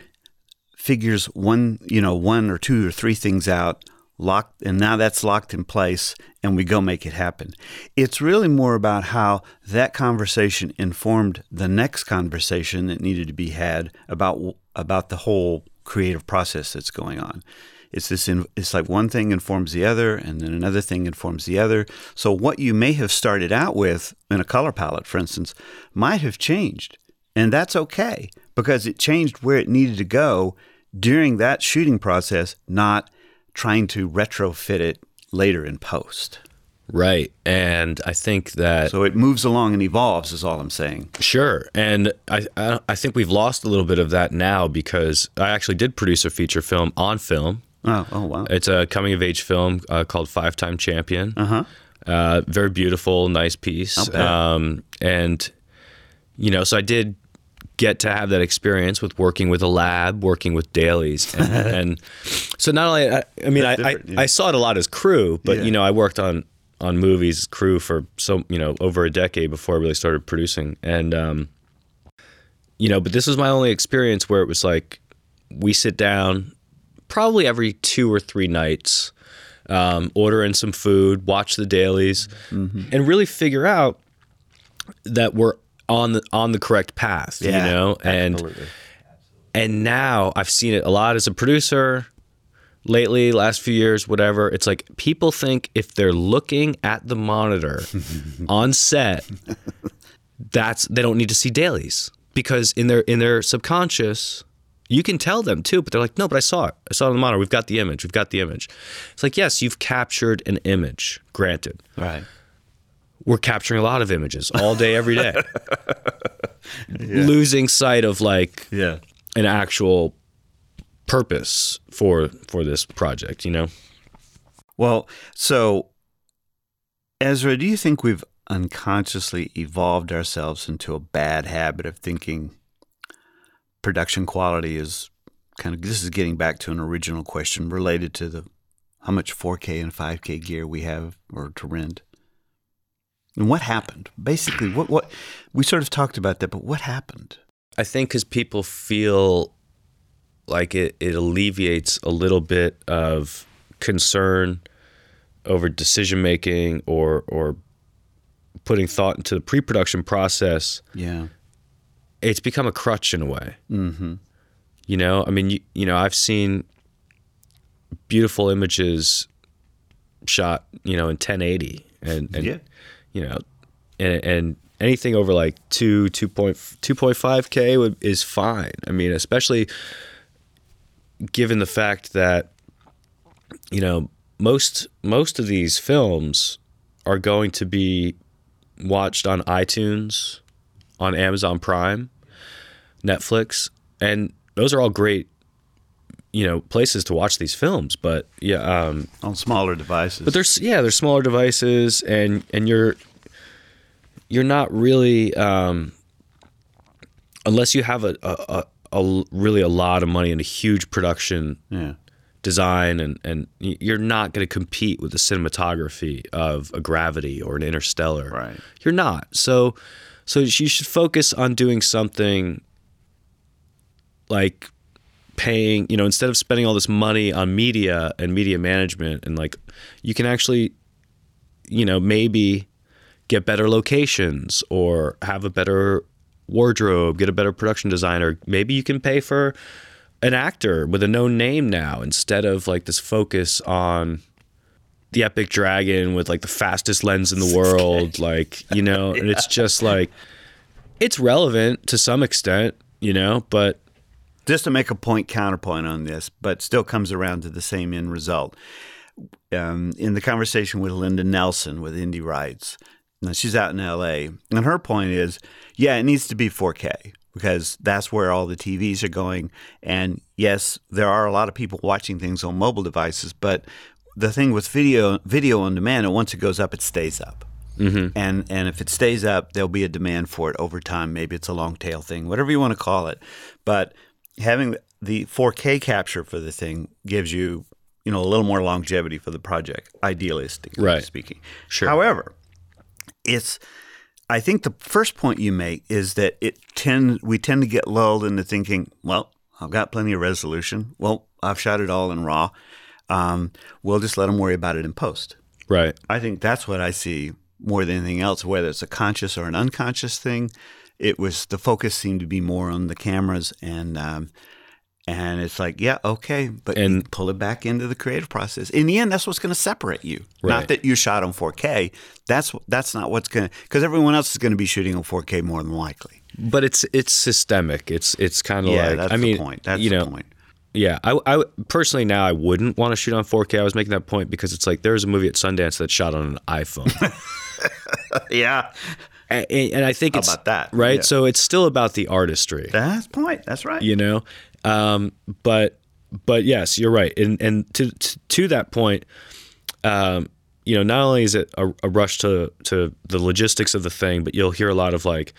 figures 0.77 1.25
one, 1.35 1.77
you 1.85 2.01
know, 2.01 2.15
one 2.15 2.49
or 2.49 2.57
two 2.57 2.87
or 2.87 2.91
three 2.91 3.13
things 3.15 3.47
out 3.47 3.83
locked 4.21 4.61
and 4.61 4.79
now 4.79 4.95
that's 4.95 5.23
locked 5.23 5.53
in 5.53 5.63
place 5.63 6.15
and 6.43 6.55
we 6.55 6.63
go 6.63 6.79
make 6.79 7.05
it 7.05 7.13
happen. 7.13 7.53
It's 7.95 8.21
really 8.21 8.47
more 8.47 8.75
about 8.75 9.05
how 9.05 9.41
that 9.67 9.93
conversation 9.93 10.73
informed 10.77 11.43
the 11.51 11.67
next 11.67 12.05
conversation 12.05 12.87
that 12.87 13.01
needed 13.01 13.27
to 13.27 13.33
be 13.33 13.49
had 13.49 13.91
about 14.07 14.55
about 14.75 15.09
the 15.09 15.17
whole 15.17 15.65
creative 15.83 16.25
process 16.25 16.73
that's 16.73 16.91
going 16.91 17.19
on. 17.19 17.43
It's 17.91 18.07
this 18.07 18.29
in, 18.29 18.45
it's 18.55 18.73
like 18.73 18.87
one 18.87 19.09
thing 19.09 19.31
informs 19.31 19.73
the 19.73 19.83
other 19.83 20.15
and 20.15 20.39
then 20.39 20.53
another 20.53 20.79
thing 20.79 21.05
informs 21.05 21.45
the 21.45 21.59
other. 21.59 21.85
So 22.15 22.31
what 22.31 22.59
you 22.59 22.73
may 22.73 22.93
have 22.93 23.11
started 23.11 23.51
out 23.51 23.75
with 23.75 24.13
in 24.29 24.39
a 24.39 24.45
color 24.45 24.71
palette 24.71 25.07
for 25.07 25.17
instance 25.17 25.53
might 25.93 26.21
have 26.21 26.37
changed. 26.37 26.97
And 27.35 27.51
that's 27.51 27.75
okay 27.75 28.29
because 28.55 28.85
it 28.85 28.99
changed 28.99 29.43
where 29.43 29.57
it 29.57 29.69
needed 29.69 29.97
to 29.97 30.05
go 30.05 30.55
during 30.97 31.37
that 31.37 31.61
shooting 31.61 31.99
process, 31.99 32.55
not 32.67 33.09
trying 33.53 33.87
to 33.87 34.09
retrofit 34.09 34.79
it 34.79 34.99
later 35.31 35.65
in 35.65 35.77
post. 35.77 36.39
right 36.91 37.31
and 37.45 38.01
I 38.05 38.13
think 38.13 38.51
that 38.53 38.91
So 38.91 39.03
it 39.03 39.15
moves 39.15 39.45
along 39.45 39.73
and 39.73 39.81
evolves, 39.81 40.31
is 40.33 40.43
all 40.43 40.59
I'm 40.59 40.69
saying. 40.69 41.09
Sure, 41.19 41.69
and 41.73 42.11
I, 42.29 42.45
I 42.57 42.79
I 42.89 42.95
think 42.95 43.15
we've 43.15 43.29
lost 43.29 43.63
a 43.63 43.69
little 43.69 43.85
bit 43.85 43.99
of 43.99 44.09
that 44.09 44.31
now 44.31 44.67
because 44.67 45.29
I 45.37 45.49
actually 45.51 45.75
did 45.75 45.95
produce 45.95 46.25
a 46.25 46.29
feature 46.29 46.61
film 46.61 46.91
on 46.97 47.17
film. 47.17 47.61
Oh, 47.85 48.05
oh 48.11 48.25
wow. 48.25 48.45
It's 48.49 48.67
a 48.67 48.85
coming 48.85 49.13
of 49.13 49.21
age 49.23 49.41
film 49.41 49.79
uh, 49.89 50.03
called 50.03 50.27
Five 50.29 50.55
Time 50.55 50.77
Champion. 50.77 51.33
Uh-huh. 51.37 51.63
Uh, 52.05 52.41
very 52.47 52.69
beautiful, 52.69 53.29
nice 53.29 53.55
piece. 53.55 53.97
Um, 54.13 54.83
and 55.01 55.49
you 56.37 56.51
know, 56.51 56.63
so 56.63 56.77
I 56.77 56.81
did 56.81 57.15
get 57.81 57.97
to 57.99 58.11
have 58.11 58.29
that 58.29 58.41
experience 58.41 59.01
with 59.01 59.17
working 59.17 59.49
with 59.49 59.61
a 59.63 59.67
lab, 59.67 60.23
working 60.23 60.53
with 60.53 60.71
dailies, 60.71 61.33
and, 61.35 61.51
and 61.77 62.01
so 62.57 62.71
not 62.71 62.87
only 62.89 63.09
I, 63.09 63.23
I 63.45 63.49
mean 63.49 63.65
I, 63.65 63.73
I. 63.73 63.95
I 64.17 64.25
saw 64.27 64.49
it 64.49 64.55
a 64.55 64.59
lot 64.59 64.77
as 64.77 64.85
crew, 64.87 65.39
but 65.43 65.57
Yeah. 65.57 65.63
you 65.63 65.71
know 65.71 65.81
I 65.83 65.91
worked 65.91 66.19
on 66.19 66.43
on 66.79 66.97
movies 66.97 67.47
crew 67.47 67.79
for 67.79 68.05
so 68.17 68.43
you 68.49 68.59
know 68.59 68.75
over 68.79 69.03
a 69.05 69.09
decade 69.09 69.49
before 69.49 69.75
I 69.75 69.79
really 69.79 69.95
started 69.95 70.25
producing, 70.27 70.77
and 70.83 71.13
um, 71.13 71.49
you 72.77 72.89
know, 72.89 72.99
but 72.99 73.11
this 73.13 73.25
was 73.27 73.37
my 73.37 73.49
only 73.49 73.71
experience 73.71 74.29
where 74.29 74.41
it 74.41 74.47
was 74.47 74.63
like 74.63 74.99
we 75.49 75.73
sit 75.73 75.97
down 75.97 76.51
probably 77.07 77.45
every 77.45 77.73
two 77.73 78.11
or 78.13 78.19
three 78.19 78.47
nights, 78.47 79.11
um, 79.69 80.11
order 80.15 80.43
in 80.43 80.53
some 80.53 80.71
food, 80.71 81.27
watch 81.27 81.55
the 81.57 81.65
dailies, 81.65 82.27
and 82.51 83.07
really 83.07 83.25
figure 83.25 83.65
out 83.67 83.99
that 85.03 85.33
we're 85.33 85.53
on 85.91 86.13
the 86.13 86.21
on 86.31 86.51
the 86.53 86.59
correct 86.59 86.95
path. 86.95 87.39
Yeah, 87.41 87.65
you 87.65 87.71
know, 87.71 87.97
and 88.03 88.55
and 89.53 89.83
now 89.83 90.31
I've 90.35 90.49
seen 90.49 90.73
it 90.73 90.83
a 90.85 90.89
lot 90.89 91.15
as 91.15 91.27
a 91.27 91.33
producer. 91.33 92.07
Lately, 92.83 93.31
last 93.31 93.61
few 93.61 93.75
years, 93.75 94.07
whatever, 94.07 94.49
it's 94.49 94.65
like 94.65 94.89
people 94.97 95.31
think 95.31 95.69
if 95.75 95.93
they're 95.93 96.13
looking 96.13 96.75
at 96.83 97.07
the 97.07 97.15
monitor 97.15 97.81
on 98.49 98.73
set, 98.73 99.23
that's 100.51 100.87
they 100.87 101.03
don't 101.03 101.17
need 101.17 101.29
to 101.29 101.35
see 101.35 101.49
dailies 101.51 102.09
because 102.33 102.71
in 102.73 102.87
their 102.87 103.01
in 103.01 103.19
their 103.19 103.41
subconscious 103.43 104.43
you 104.89 105.03
can 105.03 105.17
tell 105.17 105.41
them 105.43 105.61
too 105.63 105.81
but 105.81 105.91
they're 105.91 106.01
like 106.01 106.17
no 106.17 106.27
but 106.27 106.35
i 106.35 106.39
saw 106.39 106.65
it 106.65 106.73
i 106.89 106.93
saw 106.93 107.05
it 107.05 107.09
on 107.09 107.15
the 107.15 107.19
monitor 107.19 107.37
we've 107.39 107.49
got 107.49 107.67
the 107.67 107.79
image 107.79 108.03
we've 108.03 108.11
got 108.11 108.29
the 108.31 108.39
image 108.41 108.67
it's 109.13 109.21
like 109.23 109.37
yes 109.37 109.61
you've 109.61 109.79
captured 109.79 110.41
an 110.45 110.57
image 110.63 111.19
granted 111.33 111.81
Right. 111.97 112.23
We're 113.25 113.37
capturing 113.37 113.79
a 113.79 113.83
lot 113.83 114.01
of 114.01 114.11
images 114.11 114.51
all 114.55 114.75
day 114.75 114.95
every 114.95 115.15
day 115.15 115.33
losing 116.89 117.67
sight 117.67 118.03
of 118.05 118.21
like 118.21 118.67
Yeah. 118.71 118.97
an 119.35 119.45
actual 119.45 120.15
purpose 121.07 121.79
for 121.91 122.29
for 122.47 122.63
this 122.63 122.85
project 122.85 123.45
you 123.45 123.51
know 123.51 123.67
Well, 124.77 125.07
so 125.35 125.87
Ezra, 127.19 127.55
do 127.57 127.65
you 127.67 127.77
think 127.77 128.03
we've 128.03 128.23
unconsciously 128.49 129.51
evolved 129.55 130.11
ourselves 130.11 130.67
into 130.67 130.95
a 130.95 130.99
bad 130.99 131.45
habit 131.45 131.85
of 131.85 131.97
thinking 131.99 132.51
production 133.81 134.25
quality 134.25 134.77
is 134.77 135.09
kind 135.59 135.75
of 135.75 135.81
this 135.81 136.03
is 136.03 136.09
getting 136.09 136.35
back 136.35 136.57
to 136.59 136.71
an 136.71 136.79
original 136.79 137.23
question 137.23 137.69
related 137.69 138.13
to 138.15 138.27
the 138.29 138.45
how 139.01 139.11
much 139.11 139.35
4K 139.37 139.81
and 139.81 139.91
5K 139.93 140.43
gear 140.43 140.65
we 140.67 140.81
have 140.81 141.17
or 141.33 141.51
to 141.55 141.67
rent. 141.67 142.01
And 143.37 143.47
what 143.47 143.61
happened? 143.61 144.09
Basically, 144.21 144.71
what 144.71 144.89
what 144.89 145.09
we 145.53 145.63
sort 145.63 145.81
of 145.81 145.89
talked 145.89 146.17
about 146.17 146.39
that, 146.39 146.49
but 146.49 146.63
what 146.63 146.81
happened? 146.81 147.37
I 147.77 147.83
think 147.83 148.09
because 148.09 148.23
people 148.23 148.63
feel 148.63 149.53
like 150.47 150.75
it, 150.75 150.95
it 150.99 151.15
alleviates 151.15 151.97
a 152.03 152.09
little 152.09 152.41
bit 152.41 152.83
of 152.87 153.45
concern 153.79 154.59
over 155.45 155.69
decision 155.69 156.21
making 156.21 156.81
or 156.85 157.23
or 157.27 157.55
putting 158.65 158.87
thought 158.87 159.17
into 159.17 159.33
the 159.33 159.41
pre-production 159.41 160.03
process. 160.03 160.81
Yeah. 160.93 161.27
It's 162.21 162.39
become 162.39 162.67
a 162.67 162.71
crutch 162.71 163.13
in 163.13 163.21
a 163.21 163.25
way. 163.25 163.55
Mm-hmm. 163.71 164.15
You 164.85 164.97
know, 164.97 165.23
I 165.25 165.31
mean, 165.31 165.49
you, 165.49 165.59
you 165.73 165.85
know, 165.85 165.97
I've 165.97 166.13
seen 166.13 166.63
beautiful 168.07 168.49
images 168.49 169.27
shot, 170.27 170.65
you 170.83 170.95
know, 170.95 171.05
in 171.05 171.15
1080, 171.15 171.85
and, 172.03 172.35
and 172.35 172.45
Yeah. 172.45 172.57
You 173.13 173.27
know, 173.27 173.37
and, 173.99 174.23
and 174.25 174.55
anything 174.79 175.15
over 175.15 175.33
like 175.33 175.55
two, 175.69 176.09
two 176.09 176.27
point, 176.27 176.57
two 176.81 176.95
point 176.95 177.17
five 177.17 177.49
k 177.49 177.77
would 177.77 177.95
is 178.01 178.23
fine. 178.23 178.71
I 178.87 178.91
mean, 178.91 179.11
especially 179.11 179.67
given 181.31 181.59
the 181.59 181.65
fact 181.65 182.13
that 182.13 182.51
you 183.69 183.81
know 183.81 184.09
most 184.39 184.87
most 185.03 185.39
of 185.39 185.47
these 185.47 185.77
films 185.77 186.57
are 187.05 187.19
going 187.19 187.51
to 187.51 187.65
be 187.65 188.15
watched 188.83 189.27
on 189.27 189.41
iTunes, 189.41 190.39
on 190.99 191.15
Amazon 191.15 191.59
Prime, 191.59 192.09
Netflix, 193.03 193.69
and 193.99 194.33
those 194.55 194.73
are 194.73 194.81
all 194.81 194.89
great, 194.89 195.27
you 196.33 196.45
know, 196.45 196.61
places 196.61 197.03
to 197.05 197.13
watch 197.13 197.37
these 197.39 197.53
films. 197.53 197.95
But 197.95 198.27
yeah, 198.41 198.57
um, 198.57 199.07
On 199.23 199.35
smaller 199.35 199.75
devices. 199.75 200.23
but 200.25 200.33
there's 200.33 200.57
yeah, 200.59 200.81
there's 200.81 200.95
smaller 200.95 201.21
devices, 201.21 202.01
and 202.03 202.43
and 202.53 202.67
you're 202.69 202.95
you're 204.29 204.43
not 204.45 204.71
really 204.73 205.33
um, 205.35 205.91
unless 207.45 207.75
you 207.75 207.83
have 207.83 208.03
a, 208.05 208.15
a, 208.23 208.63
a, 208.93 208.99
a 209.01 209.23
really 209.31 209.61
a 209.61 209.67
lot 209.67 210.03
of 210.03 210.09
money 210.09 210.31
and 210.31 210.39
a 210.39 210.43
huge 210.43 210.89
production 210.89 211.57
yeah. 211.69 211.93
design 212.41 212.99
and 213.01 213.19
and 213.25 213.47
you're 213.59 213.97
not 213.97 214.31
going 214.33 214.47
to 214.47 214.53
compete 214.53 215.01
with 215.01 215.11
the 215.11 215.17
cinematography 215.17 216.25
of 216.31 216.71
a 216.73 216.79
gravity 216.79 217.41
or 217.41 217.55
an 217.57 217.63
interstellar 217.63 218.29
Right. 218.29 218.57
you're 218.83 218.93
not 218.93 219.27
so 219.35 219.75
so 220.25 220.39
you 220.39 220.67
should 220.67 220.87
focus 220.87 221.33
on 221.33 221.53
doing 221.55 221.81
something 221.81 222.61
like 224.29 224.69
paying 225.41 225.87
you 225.89 225.97
know 225.97 226.05
instead 226.05 226.29
of 226.29 226.37
spending 226.37 226.65
all 226.67 226.73
this 226.75 226.87
money 226.87 227.33
on 227.33 227.55
media 227.55 228.11
and 228.19 228.33
media 228.33 228.59
management 228.59 229.25
and 229.25 229.37
like 229.39 229.55
you 230.03 230.13
can 230.13 230.25
actually 230.25 230.71
you 231.67 231.83
know 231.83 231.99
maybe 231.99 232.67
get 233.27 233.45
better 233.45 233.67
locations 233.67 234.63
or 234.69 235.17
have 235.23 235.43
a 235.43 235.49
better 235.49 236.03
wardrobe 236.51 237.17
get 237.17 237.29
a 237.29 237.31
better 237.31 237.51
production 237.51 237.89
designer. 237.89 238.37
Maybe 238.45 238.73
you 238.73 238.83
can 238.83 238.99
pay 238.99 239.19
for 239.19 239.55
an 240.21 240.33
actor 240.33 240.85
with 240.85 241.01
a 241.01 241.07
known 241.07 241.37
name 241.37 241.69
now 241.69 242.01
instead 242.01 242.45
of 242.45 242.67
like 242.67 242.85
this 242.85 242.99
focus 242.99 243.61
on 243.61 244.21
the 245.13 245.23
epic 245.23 245.49
dragon 245.49 246.13
with 246.13 246.29
like 246.29 246.41
the 246.41 246.47
fastest 246.47 247.03
lens 247.03 247.33
in 247.33 247.39
the 247.39 247.55
world 247.57 248.19
like 248.19 248.63
you 248.71 248.81
know 248.81 249.13
and 249.13 249.29
it's 249.29 249.47
just 249.59 249.81
like 249.81 250.11
it's 250.99 251.19
relevant 251.19 251.87
to 251.87 251.97
some 251.97 252.21
extent 252.21 252.75
you 252.99 253.13
know 253.13 253.43
but 253.49 253.79
just 254.45 254.63
to 254.63 254.71
make 254.71 254.89
a 254.89 254.95
point 254.95 255.27
counterpoint 255.27 255.87
on 255.87 256.03
this, 256.05 256.29
but 256.29 256.61
still 256.61 256.83
comes 256.83 257.11
around 257.11 257.41
to 257.43 257.49
the 257.49 257.61
same 257.61 257.93
end 257.93 258.11
result. 258.11 258.55
Um, 259.51 259.93
in 259.97 260.13
the 260.13 260.21
conversation 260.21 260.79
with 260.79 260.93
Linda 260.93 261.23
Nelson 261.23 261.81
with 261.81 261.95
Indie 261.95 262.23
Rights, 262.23 262.77
now 263.21 263.33
she's 263.33 263.55
out 263.55 263.71
in 263.71 263.77
LA, 263.77 264.33
and 264.49 264.65
her 264.65 264.79
point 264.79 265.11
is, 265.11 265.39
yeah, 265.75 265.95
it 265.95 266.03
needs 266.03 266.27
to 266.29 266.35
be 266.35 266.49
4K 266.49 267.13
because 267.33 267.77
that's 267.81 268.11
where 268.11 268.31
all 268.31 268.47
the 268.47 268.55
TVs 268.55 269.03
are 269.03 269.09
going. 269.09 269.51
And 269.83 270.21
yes, 270.37 270.79
there 270.89 271.07
are 271.07 271.25
a 271.25 271.31
lot 271.31 271.47
of 271.47 271.53
people 271.53 271.79
watching 271.83 272.19
things 272.19 272.43
on 272.43 272.57
mobile 272.57 272.83
devices, 272.83 273.33
but 273.33 273.65
the 274.15 274.31
thing 274.31 274.51
with 274.51 274.67
video 274.67 275.19
video 275.25 275.61
on 275.61 275.75
demand, 275.75 276.05
and 276.05 276.15
once 276.15 276.33
it 276.33 276.37
goes 276.37 276.59
up, 276.59 276.73
it 276.73 276.81
stays 276.81 277.21
up. 277.21 277.45
Mm-hmm. 277.77 278.17
And 278.17 278.45
and 278.49 278.67
if 278.67 278.81
it 278.81 278.89
stays 278.89 279.23
up, 279.23 279.53
there'll 279.53 279.69
be 279.69 279.83
a 279.83 279.89
demand 279.89 280.29
for 280.29 280.49
it 280.49 280.55
over 280.59 280.79
time. 280.79 281.13
Maybe 281.13 281.35
it's 281.35 281.47
a 281.47 281.53
long 281.53 281.75
tail 281.75 282.01
thing, 282.01 282.27
whatever 282.27 282.51
you 282.51 282.59
want 282.59 282.71
to 282.71 282.83
call 282.83 283.07
it. 283.07 283.19
But 283.65 283.93
having 284.41 284.75
the 285.01 285.25
4K 285.25 285.81
capture 285.81 286.23
for 286.23 286.39
the 286.39 286.51
thing 286.51 286.89
gives 287.07 287.31
you, 287.31 287.65
you 288.05 288.11
know, 288.11 288.21
a 288.21 288.27
little 288.27 288.45
more 288.45 288.61
longevity 288.61 289.17
for 289.17 289.31
the 289.31 289.39
project, 289.39 289.89
idealistically 290.03 290.83
Right. 290.83 291.03
speaking. 291.03 291.39
Sure. 291.67 291.87
However, 291.89 292.33
it's 293.23 293.59
I 294.29 294.39
think 294.39 294.63
the 294.63 294.73
first 294.79 295.15
point 295.15 295.39
you 295.39 295.51
make 295.51 295.83
is 295.89 296.13
that 296.13 296.37
it 296.39 296.57
tend 296.75 297.19
we 297.21 297.37
tend 297.37 297.61
to 297.63 297.67
get 297.67 297.87
lulled 297.87 298.23
into 298.23 298.43
thinking, 298.43 298.89
well, 299.03 299.33
I've 299.59 299.71
got 299.71 299.91
plenty 299.91 300.13
of 300.13 300.21
resolution. 300.21 300.95
Well, 300.97 301.27
I've 301.43 301.59
shot 301.59 301.81
it 301.81 301.89
all 301.89 302.11
in 302.11 302.23
raw. 302.23 302.51
Um, 303.09 303.51
we'll 303.83 303.99
just 303.99 304.17
let 304.17 304.27
them 304.27 304.37
worry 304.37 304.53
about 304.53 304.77
it 304.77 304.85
in 304.85 304.93
post. 304.93 305.35
right 305.67 305.97
I 306.09 306.19
think 306.19 306.39
that's 306.39 306.65
what 306.67 306.79
I 306.79 306.91
see 306.91 307.33
more 307.59 307.83
than 307.85 307.97
anything 307.97 308.21
else, 308.21 308.45
whether 308.45 308.69
it's 308.69 308.81
a 308.81 308.87
conscious 308.87 309.37
or 309.37 309.45
an 309.47 309.55
unconscious 309.55 310.17
thing. 310.17 310.49
It 311.01 311.17
was 311.19 311.45
the 311.47 311.57
focus 311.57 311.95
seemed 311.95 312.19
to 312.21 312.27
be 312.27 312.39
more 312.41 312.69
on 312.71 312.87
the 312.87 312.95
cameras 312.95 313.51
and 313.61 313.97
um, 313.97 314.29
and 315.07 315.41
it's 315.41 315.57
like, 315.59 315.81
yeah, 315.81 315.97
okay, 316.05 316.49
but 316.49 316.77
And- 316.77 317.09
pull 317.11 317.29
it 317.31 317.39
back 317.39 317.65
into 317.65 317.87
the 317.87 317.95
creative 317.95 318.29
process. 318.29 318.69
In 318.69 318.85
the 318.85 318.99
end, 318.99 319.11
that's 319.11 319.25
what's 319.25 319.39
going 319.39 319.49
to 319.49 319.59
separate 319.59 320.05
you. 320.05 320.23
Right. 320.43 320.51
Not 320.59 320.67
that 320.67 320.85
you 320.85 320.93
shot 320.93 321.23
on 321.23 321.33
4K. 321.33 321.91
That's 322.27 322.53
that's 322.67 322.93
not 322.93 323.09
what's 323.09 323.27
going 323.27 323.49
to 323.49 323.55
because 323.63 323.83
everyone 323.83 324.13
else 324.13 324.31
is 324.31 324.37
going 324.37 324.51
to 324.51 324.57
be 324.57 324.67
shooting 324.67 324.95
on 324.95 325.01
4K 325.03 325.41
more 325.41 325.63
than 325.63 325.73
likely. 325.73 326.21
but 326.37 326.63
it's 326.63 326.85
it's 326.93 327.11
systemic 327.11 327.89
it's 327.91 328.13
it's 328.19 328.41
kind 328.41 328.65
of 328.67 328.71
Yeah, 328.73 328.89
like 328.89 328.97
that's 328.97 329.13
i 329.13 329.17
mean 329.17 329.37
point. 329.37 329.63
That's 329.63 329.81
you 329.81 329.89
the 329.89 329.97
know 329.97 330.05
point. 330.05 330.27
Yeah, 330.73 330.99
I, 331.03 331.19
I 331.25 331.43
personally 331.67 332.05
now 332.05 332.23
I 332.25 332.31
wouldn't 332.31 332.77
want 332.77 332.93
to 332.93 332.95
shoot 332.95 333.13
on 333.13 333.25
4K. 333.25 333.59
I 333.59 333.63
was 333.63 333.75
making 333.75 333.91
that 333.91 334.05
point 334.05 334.29
because 334.29 334.53
it's 334.53 334.65
like 334.65 334.83
there's 334.83 335.03
a 335.03 335.07
movie 335.07 335.27
at 335.27 335.33
Sundance 335.33 335.79
that 335.79 335.91
shot 335.91 336.13
on 336.15 336.25
an 336.27 336.37
iPhone, 336.47 336.89
Yeah, 338.29 338.71
and, 339.31 339.73
and 339.73 339.85
I 339.85 339.93
think 339.93 340.15
How 340.15 340.19
it's 340.19 340.33
about 340.33 340.45
that? 340.45 340.69
right. 340.71 340.97
Yeah. 340.97 341.01
So 341.01 341.25
it's 341.25 341.39
still 341.39 341.65
about 341.65 341.93
the 341.93 342.07
artistry, 342.07 342.69
that's 342.71 343.07
the 343.07 343.11
point. 343.11 343.45
That's 343.45 343.65
right. 343.65 343.81
you 343.81 343.95
know. 343.95 344.23
Um, 344.63 345.11
but 345.43 345.79
but 346.25 346.43
yes, 346.43 346.77
you're 346.77 346.91
right, 346.91 347.17
and 347.17 347.41
and 347.41 347.73
to 347.75 347.91
to, 347.91 348.19
to 348.29 348.47
that 348.49 348.71
point, 348.71 349.05
um, 349.83 350.27
you 350.65 350.75
know, 350.75 350.83
not 350.83 351.01
only 351.01 351.23
is 351.23 351.35
it 351.35 351.53
a, 351.57 351.73
a 351.83 351.89
rush 351.89 352.17
to 352.19 352.51
to 352.65 352.93
the 353.07 353.19
logistics 353.19 353.73
of 353.73 353.83
the 353.83 353.89
thing, 353.89 354.23
but 354.23 354.35
you'll 354.35 354.51
hear 354.51 354.69
a 354.69 354.75
lot 354.75 354.93
of 354.93 355.05
like, 355.05 355.33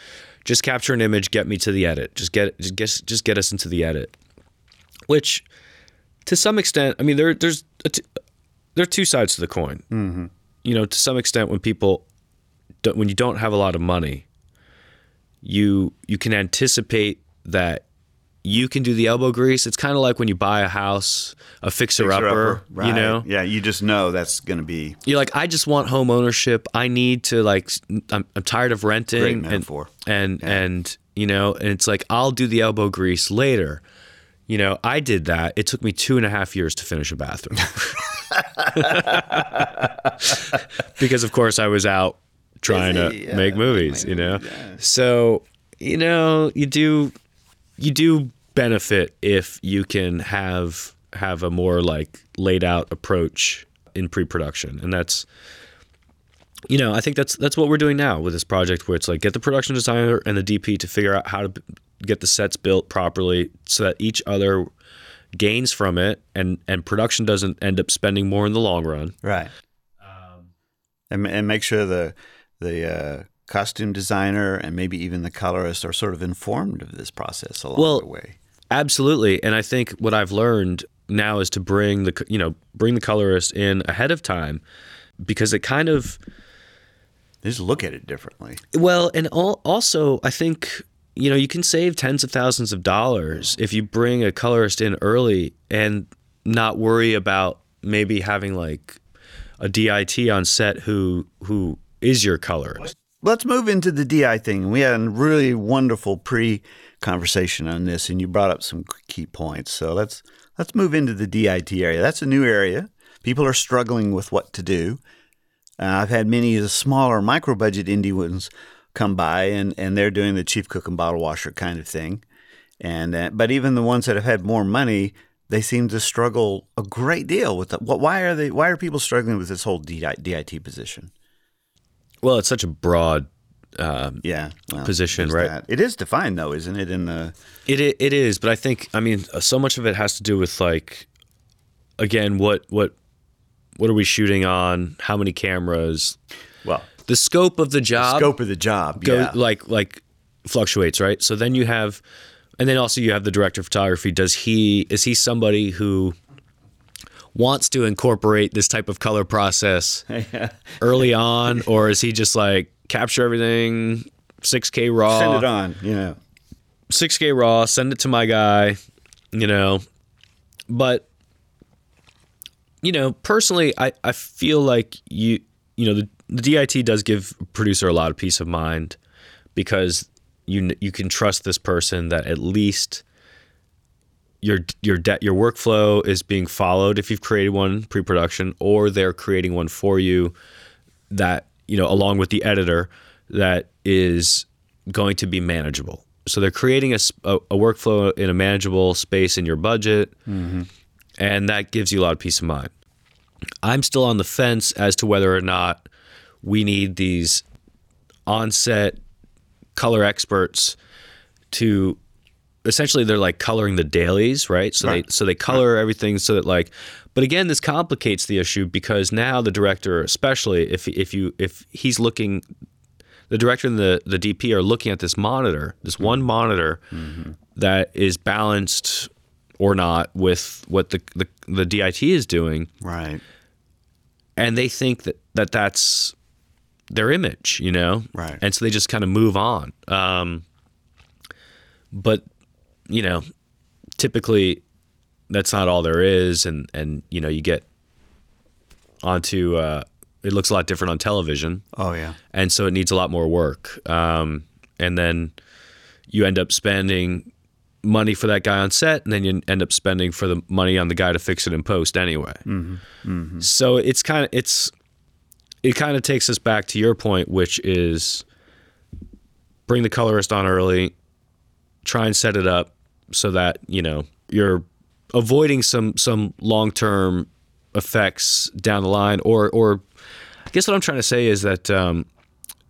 just 0.44 0.62
capture 0.62 0.92
an 0.94 1.00
image, 1.00 1.30
get 1.30 1.46
me 1.46 1.56
to 1.58 1.72
the 1.72 1.86
edit. 1.86 2.14
Just 2.14 2.32
get 2.32 2.58
just 2.58 2.76
get 2.76 3.00
just 3.06 3.24
get 3.24 3.38
us 3.38 3.52
into 3.52 3.68
the 3.68 3.84
edit. 3.84 4.16
Which, 5.06 5.44
to 6.26 6.36
some 6.36 6.58
extent, 6.58 6.96
I 6.98 7.02
mean, 7.02 7.16
there 7.16 7.34
there's 7.34 7.64
t- 7.84 8.02
there 8.74 8.82
are 8.82 8.86
two 8.86 9.04
sides 9.04 9.34
to 9.34 9.40
the 9.40 9.48
coin. 9.48 9.82
Mm-hmm. 9.90 10.26
You 10.64 10.74
know, 10.74 10.86
to 10.86 10.98
some 10.98 11.16
extent, 11.18 11.48
when 11.50 11.60
people 11.60 12.06
don't, 12.82 12.96
when 12.96 13.08
you 13.08 13.14
don't 13.14 13.36
have 13.36 13.52
a 13.52 13.56
lot 13.56 13.74
of 13.74 13.80
money, 13.80 14.26
you 15.40 15.92
you 16.06 16.18
can 16.18 16.32
anticipate 16.32 17.20
that 17.44 17.86
you 18.44 18.68
can 18.68 18.82
do 18.82 18.94
the 18.94 19.06
elbow 19.06 19.30
grease. 19.30 19.66
It's 19.66 19.76
kind 19.76 19.94
of 19.94 20.00
like 20.00 20.18
when 20.18 20.28
you 20.28 20.34
buy 20.34 20.62
a 20.62 20.68
house, 20.68 21.34
a 21.62 21.70
fixer, 21.70 22.04
Fixer 22.04 22.12
upper, 22.12 22.26
upper, 22.26 22.64
right. 22.70 22.88
you 22.88 22.92
know. 22.92 23.22
Yeah, 23.24 23.42
you 23.42 23.60
just 23.60 23.82
know 23.82 24.10
that's 24.10 24.40
going 24.40 24.58
to 24.58 24.64
be 24.64 24.96
You're 25.04 25.18
like, 25.18 25.34
I 25.36 25.46
just 25.46 25.66
want 25.66 25.88
home 25.88 26.10
ownership. 26.10 26.66
I 26.74 26.88
need 26.88 27.24
to 27.24 27.42
like, 27.42 27.70
I'm, 28.10 28.24
I'm 28.34 28.42
tired 28.42 28.72
of 28.72 28.84
renting. 28.84 29.42
Great 29.42 29.54
and-. 29.54 29.86
And 30.06 30.44
and 30.44 30.96
you 31.14 31.26
know, 31.26 31.54
and 31.54 31.68
it's 31.68 31.86
like 31.86 32.04
I'll 32.10 32.32
do 32.32 32.46
the 32.46 32.60
elbow 32.60 32.88
grease 32.88 33.30
later. 33.30 33.82
You 34.46 34.58
know, 34.58 34.78
I 34.82 35.00
did 35.00 35.26
that. 35.26 35.52
It 35.56 35.66
took 35.66 35.82
me 35.82 35.92
two 35.92 36.16
and 36.16 36.26
a 36.26 36.30
half 36.30 36.56
years 36.56 36.74
to 36.74 36.84
finish 36.84 37.12
a 37.12 37.16
bathroom 37.16 37.58
because, 41.00 41.24
of 41.24 41.32
course, 41.32 41.58
I 41.58 41.68
was 41.68 41.86
out 41.86 42.18
trying 42.62 42.94
to 42.94 43.14
yeah, 43.14 43.36
make 43.36 43.54
movies. 43.54 44.04
You 44.04 44.14
know, 44.14 44.38
so 44.78 45.42
you 45.78 45.96
know, 45.96 46.50
you 46.54 46.66
do 46.66 47.12
you 47.76 47.90
do 47.90 48.30
benefit 48.54 49.14
if 49.22 49.58
you 49.62 49.84
can 49.84 50.18
have 50.18 50.94
have 51.14 51.42
a 51.42 51.50
more 51.50 51.82
like 51.82 52.22
laid 52.38 52.64
out 52.64 52.90
approach 52.90 53.66
in 53.94 54.08
pre-production 54.08 54.80
and 54.82 54.92
that's 54.92 55.26
you 56.68 56.78
know 56.78 56.94
i 56.94 57.00
think 57.00 57.16
that's 57.16 57.36
that's 57.36 57.56
what 57.56 57.68
we're 57.68 57.76
doing 57.76 57.96
now 57.96 58.20
with 58.20 58.32
this 58.32 58.44
project 58.44 58.88
where 58.88 58.96
it's 58.96 59.08
like 59.08 59.20
get 59.20 59.32
the 59.32 59.40
production 59.40 59.74
designer 59.74 60.20
and 60.24 60.36
the 60.36 60.42
dp 60.42 60.78
to 60.78 60.86
figure 60.86 61.14
out 61.14 61.26
how 61.26 61.46
to 61.46 61.62
get 62.02 62.20
the 62.20 62.26
sets 62.26 62.56
built 62.56 62.88
properly 62.88 63.50
so 63.66 63.84
that 63.84 63.96
each 63.98 64.22
other 64.26 64.66
gains 65.36 65.72
from 65.72 65.98
it 65.98 66.22
and 66.34 66.58
and 66.68 66.84
production 66.84 67.24
doesn't 67.24 67.62
end 67.62 67.78
up 67.78 67.90
spending 67.90 68.28
more 68.28 68.46
in 68.46 68.52
the 68.52 68.60
long 68.60 68.84
run 68.84 69.14
right. 69.22 69.48
Um, 70.00 70.50
and, 71.10 71.26
and 71.26 71.48
make 71.48 71.62
sure 71.62 71.86
the 71.86 72.14
the 72.62 72.90
uh, 72.90 73.22
costume 73.46 73.92
designer 73.92 74.54
and 74.56 74.74
maybe 74.76 74.96
even 75.02 75.22
the 75.22 75.30
colorist 75.30 75.84
are 75.84 75.92
sort 75.92 76.14
of 76.14 76.22
informed 76.22 76.80
of 76.82 76.92
this 76.92 77.10
process 77.10 77.62
along 77.64 77.80
Well, 77.80 78.00
the 78.00 78.06
way. 78.06 78.36
Absolutely, 78.70 79.42
and 79.42 79.54
I 79.54 79.60
think 79.62 79.90
what 79.98 80.14
I've 80.14 80.32
learned 80.32 80.84
now 81.08 81.40
is 81.40 81.50
to 81.50 81.60
bring 81.60 82.04
the 82.04 82.24
you 82.28 82.38
know 82.38 82.54
bring 82.74 82.94
the 82.94 83.00
colorist 83.00 83.52
in 83.54 83.82
ahead 83.86 84.10
of 84.10 84.22
time 84.22 84.60
because 85.22 85.52
it 85.52 85.58
kind 85.58 85.88
of 85.90 86.18
They 87.42 87.50
just 87.50 87.60
look 87.60 87.84
at 87.84 87.92
it 87.92 88.06
differently. 88.06 88.56
well, 88.74 89.10
and 89.12 89.26
al- 89.32 89.60
also 89.64 90.20
I 90.22 90.30
think 90.30 90.82
you 91.14 91.28
know 91.28 91.36
you 91.36 91.48
can 91.48 91.62
save 91.62 91.96
tens 91.96 92.24
of 92.24 92.30
thousands 92.30 92.72
of 92.72 92.82
dollars 92.82 93.56
if 93.58 93.72
you 93.74 93.82
bring 93.82 94.24
a 94.24 94.32
colorist 94.32 94.80
in 94.80 94.96
early 95.02 95.52
and 95.70 96.06
not 96.46 96.78
worry 96.78 97.12
about 97.14 97.58
maybe 97.82 98.20
having 98.20 98.54
like 98.54 98.96
a 99.60 99.68
DIT 99.68 100.30
on 100.30 100.44
set 100.46 100.78
who 100.80 101.26
who 101.44 101.78
is 102.02 102.24
your 102.24 102.38
color. 102.38 102.76
Let's 103.22 103.44
move 103.44 103.68
into 103.68 103.92
the 103.92 104.04
DI 104.04 104.38
thing. 104.38 104.70
We 104.70 104.80
had 104.80 105.00
a 105.00 105.08
really 105.08 105.54
wonderful 105.54 106.16
pre-conversation 106.16 107.68
on 107.68 107.84
this, 107.84 108.10
and 108.10 108.20
you 108.20 108.26
brought 108.26 108.50
up 108.50 108.62
some 108.62 108.84
key 109.06 109.26
points. 109.26 109.70
So 109.72 109.94
let's 109.94 110.22
let's 110.58 110.74
move 110.74 110.92
into 110.92 111.14
the 111.14 111.28
DIT 111.28 111.72
area. 111.72 112.02
That's 112.02 112.22
a 112.22 112.26
new 112.26 112.44
area. 112.44 112.90
People 113.22 113.44
are 113.46 113.52
struggling 113.52 114.12
with 114.12 114.32
what 114.32 114.52
to 114.54 114.62
do. 114.62 114.98
Uh, 115.78 115.86
I've 115.86 116.10
had 116.10 116.26
many 116.26 116.56
of 116.56 116.62
the 116.62 116.68
smaller 116.68 117.22
micro-budget 117.22 117.86
indie 117.86 118.12
ones 118.12 118.50
come 118.94 119.14
by, 119.14 119.44
and, 119.44 119.72
and 119.78 119.96
they're 119.96 120.10
doing 120.10 120.34
the 120.34 120.44
chief 120.44 120.68
cook 120.68 120.88
and 120.88 120.96
bottle 120.96 121.20
washer 121.20 121.52
kind 121.52 121.78
of 121.78 121.86
thing. 121.86 122.24
And 122.80 123.14
uh, 123.14 123.30
but 123.32 123.52
even 123.52 123.76
the 123.76 123.82
ones 123.82 124.06
that 124.06 124.16
have 124.16 124.24
had 124.24 124.44
more 124.44 124.64
money, 124.64 125.14
they 125.48 125.60
seem 125.60 125.86
to 125.88 126.00
struggle 126.00 126.66
a 126.76 126.82
great 126.82 127.28
deal 127.28 127.56
with 127.56 127.68
the, 127.68 127.78
what. 127.78 128.00
Why 128.00 128.22
are 128.22 128.34
they? 128.34 128.50
Why 128.50 128.68
are 128.68 128.76
people 128.76 128.98
struggling 128.98 129.38
with 129.38 129.48
this 129.48 129.62
whole 129.62 129.78
DI, 129.78 130.16
DIT 130.20 130.64
position? 130.64 131.12
Well, 132.22 132.38
it's 132.38 132.48
such 132.48 132.62
a 132.64 132.68
broad 132.68 133.26
um, 133.78 134.20
Yeah, 134.22 134.50
well, 134.70 134.84
Position, 134.84 135.30
right? 135.30 135.48
that. 135.48 135.64
It 135.68 135.80
is 135.80 135.96
defined 135.96 136.38
though, 136.38 136.52
isn't 136.52 136.78
it? 136.78 136.90
In 136.90 137.06
the 137.06 137.34
It 137.66 137.80
it 137.80 138.12
is, 138.12 138.38
but 138.38 138.50
I 138.50 138.54
think 138.56 138.88
I 138.94 139.00
mean 139.00 139.24
uh, 139.32 139.40
so 139.40 139.58
much 139.58 139.78
of 139.78 139.86
it 139.86 139.96
has 139.96 140.16
to 140.16 140.22
do 140.22 140.38
with 140.38 140.60
like 140.60 141.06
again 141.98 142.38
what 142.38 142.64
what 142.68 142.94
what 143.78 143.88
are 143.90 143.94
we 143.94 144.04
shooting 144.04 144.44
on? 144.44 144.96
How 145.00 145.16
many 145.16 145.32
cameras? 145.32 146.18
well, 146.64 146.82
The 147.06 147.16
scope 147.16 147.58
of 147.58 147.70
the 147.70 147.80
job 147.80 148.14
the 148.14 148.18
scope 148.26 148.40
of 148.40 148.48
the 148.48 148.56
job. 148.56 149.02
go 149.04 149.14
yeah, 149.14 149.30
like 149.34 149.66
like 149.68 150.02
fluctuates, 150.46 151.00
right? 151.00 151.22
So 151.22 151.34
then 151.34 151.54
you 151.54 151.64
have 151.66 152.02
and 152.58 152.68
then 152.68 152.76
also 152.76 153.00
you 153.00 153.12
have 153.12 153.24
the 153.24 153.30
director 153.30 153.60
of 153.62 153.66
photography. 153.66 154.12
Does 154.12 154.34
he 154.34 154.82
is 154.90 155.02
he 155.04 155.14
somebody 155.14 155.70
who 155.70 156.14
wants 157.34 157.68
to 157.70 157.84
incorporate 157.84 158.52
this 158.54 158.68
type 158.68 158.88
of 158.88 158.98
color 159.00 159.24
process 159.24 160.04
early 160.82 161.14
on 161.14 161.62
or 161.66 161.88
is 161.88 162.00
he 162.00 162.12
just 162.12 162.36
like 162.36 162.72
capture 162.88 163.24
everything 163.24 164.04
6k 164.42 164.94
raw 164.94 165.18
send 165.18 165.34
it 165.34 165.44
on. 165.44 165.76
You 165.82 165.94
know, 165.94 166.16
6K 166.92 167.36
raw, 167.36 167.64
send 167.64 167.92
it 167.92 167.98
to 168.00 168.08
my 168.08 168.26
guy, 168.26 168.76
you 169.32 169.46
know. 169.46 169.80
But 170.68 171.08
you 172.82 172.92
know, 172.92 173.12
personally, 173.12 173.72
I, 173.78 173.92
I 174.04 174.12
feel 174.12 174.60
like 174.60 174.96
you 175.10 175.40
you 175.76 175.86
know 175.86 175.94
the, 175.94 176.08
the 176.28 176.42
DIT 176.42 176.86
does 176.86 177.02
give 177.02 177.34
producer 177.52 177.88
a 177.88 177.92
lot 177.92 178.10
of 178.10 178.16
peace 178.16 178.40
of 178.40 178.46
mind 178.46 178.96
because 179.54 180.08
you 180.46 180.70
you 180.80 180.92
can 180.92 181.08
trust 181.08 181.44
this 181.44 181.58
person 181.58 182.08
that 182.10 182.26
at 182.26 182.38
least 182.38 183.02
your 184.42 184.58
your 184.82 184.98
de- 184.98 185.18
your 185.22 185.34
workflow 185.34 186.06
is 186.06 186.22
being 186.22 186.46
followed 186.46 186.98
if 186.98 187.10
you've 187.10 187.20
created 187.20 187.50
one 187.50 187.84
pre-production 187.84 188.54
or 188.58 188.90
they're 188.90 189.12
creating 189.12 189.54
one 189.54 189.68
for 189.68 189.98
you 189.98 190.34
that 191.10 191.46
you 191.68 191.76
know 191.76 191.86
along 191.86 192.18
with 192.18 192.30
the 192.30 192.42
editor 192.44 192.90
that 193.30 193.70
is 193.84 194.44
going 194.90 195.16
to 195.16 195.26
be 195.26 195.40
manageable. 195.40 196.04
So 196.26 196.40
they're 196.40 196.50
creating 196.50 196.92
a 196.92 196.98
a 197.24 197.56
workflow 197.56 198.12
in 198.18 198.28
a 198.28 198.34
manageable 198.34 198.94
space 198.94 199.38
in 199.38 199.46
your 199.46 199.56
budget 199.56 200.12
mm-hmm. 200.28 200.62
and 201.18 201.48
that 201.48 201.70
gives 201.70 201.92
you 201.92 202.00
a 202.00 202.02
lot 202.02 202.12
of 202.12 202.18
peace 202.18 202.40
of 202.40 202.46
mind. 202.46 202.70
I'm 203.62 203.82
still 203.82 204.04
on 204.04 204.18
the 204.18 204.24
fence 204.24 204.72
as 204.72 204.94
to 204.96 205.06
whether 205.06 205.34
or 205.34 205.40
not 205.40 205.88
we 206.42 206.64
need 206.64 206.96
these 206.96 207.44
on-set 208.26 208.98
color 209.74 210.04
experts 210.04 210.76
to 211.52 211.96
essentially 212.64 213.04
they're 213.04 213.18
like 213.18 213.38
coloring 213.38 213.76
the 213.76 213.84
dailies, 213.84 214.48
right? 214.50 214.74
So 214.74 214.88
Right. 214.88 215.06
they 215.06 215.10
so 215.10 215.24
they 215.24 215.34
color 215.34 215.76
everything 215.76 216.18
so 216.18 216.34
that 216.34 216.44
like 216.44 216.70
but 217.14 217.24
again 217.24 217.48
this 217.48 217.60
complicates 217.60 218.26
the 218.26 218.38
issue 218.38 218.66
because 218.66 219.12
now 219.12 219.40
the 219.42 219.50
director 219.50 220.02
especially 220.02 220.70
if 220.70 220.86
if 220.88 221.12
you 221.14 221.34
if 221.38 221.66
he's 221.70 221.98
looking 221.98 222.42
the 223.28 223.38
director 223.38 223.66
and 223.66 223.78
the 223.78 224.00
the 224.06 224.18
DP 224.18 224.52
are 224.52 224.62
looking 224.62 224.92
at 224.92 224.98
this 225.00 225.16
monitor, 225.16 225.74
this 225.82 225.98
one 225.98 226.22
monitor 226.22 226.80
that 227.56 227.90
is 227.94 228.16
balanced 228.16 229.08
or 229.58 229.74
not 229.74 230.10
with 230.14 230.64
what 230.68 230.90
the, 230.90 231.00
the 231.16 231.26
the 231.48 231.64
DIT 231.64 232.02
is 232.02 232.26
doing 232.26 232.68
right, 232.82 233.20
and 234.36 234.56
they 234.58 234.68
think 234.68 235.04
that, 235.04 235.18
that 235.34 235.50
that's 235.50 236.14
their 236.90 237.10
image, 237.10 237.58
you 237.62 237.72
know? 237.72 238.02
Right. 238.14 238.38
And 238.42 238.54
so 238.54 238.64
they 238.64 238.70
just 238.70 238.88
kind 238.90 239.02
of 239.02 239.08
move 239.08 239.34
on. 239.36 239.72
Um, 239.88 240.42
but, 241.92 242.22
you 242.88 243.02
know, 243.02 243.22
typically 243.98 244.62
that's 245.30 245.52
not 245.52 245.68
all 245.68 245.82
there 245.82 246.02
is. 246.02 246.46
And, 246.46 246.68
and 246.74 247.02
you 247.10 247.20
know, 247.20 247.28
you 247.28 247.40
get 247.40 247.64
onto, 249.02 249.56
uh, 249.56 249.82
it 250.22 250.32
looks 250.32 250.50
a 250.50 250.54
lot 250.54 250.66
different 250.66 250.90
on 250.90 250.98
television. 250.98 251.62
oh 251.76 251.92
yeah, 251.92 252.14
And 252.32 252.52
so 252.52 252.66
it 252.66 252.72
needs 252.72 252.90
a 252.90 252.94
lot 252.94 253.10
more 253.10 253.26
work. 253.28 253.80
Um, 253.88 254.44
and 254.78 254.96
then 254.96 255.32
you 256.08 256.24
end 256.24 256.38
up 256.38 256.52
spending 256.52 257.32
money 257.82 258.14
for 258.14 258.28
that 258.28 258.44
guy 258.44 258.58
on 258.58 258.70
set, 258.70 259.04
and 259.04 259.12
then 259.12 259.24
you 259.24 259.40
end 259.48 259.62
up 259.62 259.72
spending 259.72 260.12
for 260.12 260.28
the 260.28 260.40
money 260.48 260.78
on 260.78 260.88
the 260.88 260.94
guy 260.94 261.12
to 261.12 261.18
fix 261.18 261.46
it 261.46 261.52
in 261.52 261.62
post 261.62 261.96
anyway. 261.96 262.32
So 263.40 263.76
it's 263.76 264.02
kind 264.02 264.24
of 264.24 264.28
it's 264.32 264.70
it 265.62 265.74
kind 265.74 265.96
of 265.96 266.02
takes 266.02 266.28
us 266.30 266.38
back 266.38 266.66
to 266.66 266.78
your 266.78 266.94
point, 266.94 267.28
which 267.28 267.58
is 267.64 268.24
bring 269.66 269.82
the 269.82 269.88
colorist 269.90 270.32
on 270.32 270.46
early, 270.46 270.94
try 271.84 272.06
and 272.06 272.16
set 272.16 272.36
it 272.36 272.46
up 272.46 272.74
so 273.10 273.30
that 273.30 273.58
you 273.66 273.82
know 273.82 274.04
you're 274.28 274.62
avoiding 275.14 275.62
some 275.62 275.96
some 275.96 276.34
long 276.40 276.70
term 276.70 277.26
effects 277.74 278.50
down 278.50 278.82
the 278.82 278.88
line, 278.88 279.20
or 279.24 279.50
or 279.50 279.80
I 280.46 280.50
guess 280.50 280.66
what 280.66 280.74
I'm 280.74 280.80
trying 280.80 280.98
to 280.98 281.02
say 281.02 281.26
is 281.26 281.42
that 281.42 281.70
um, 281.70 282.06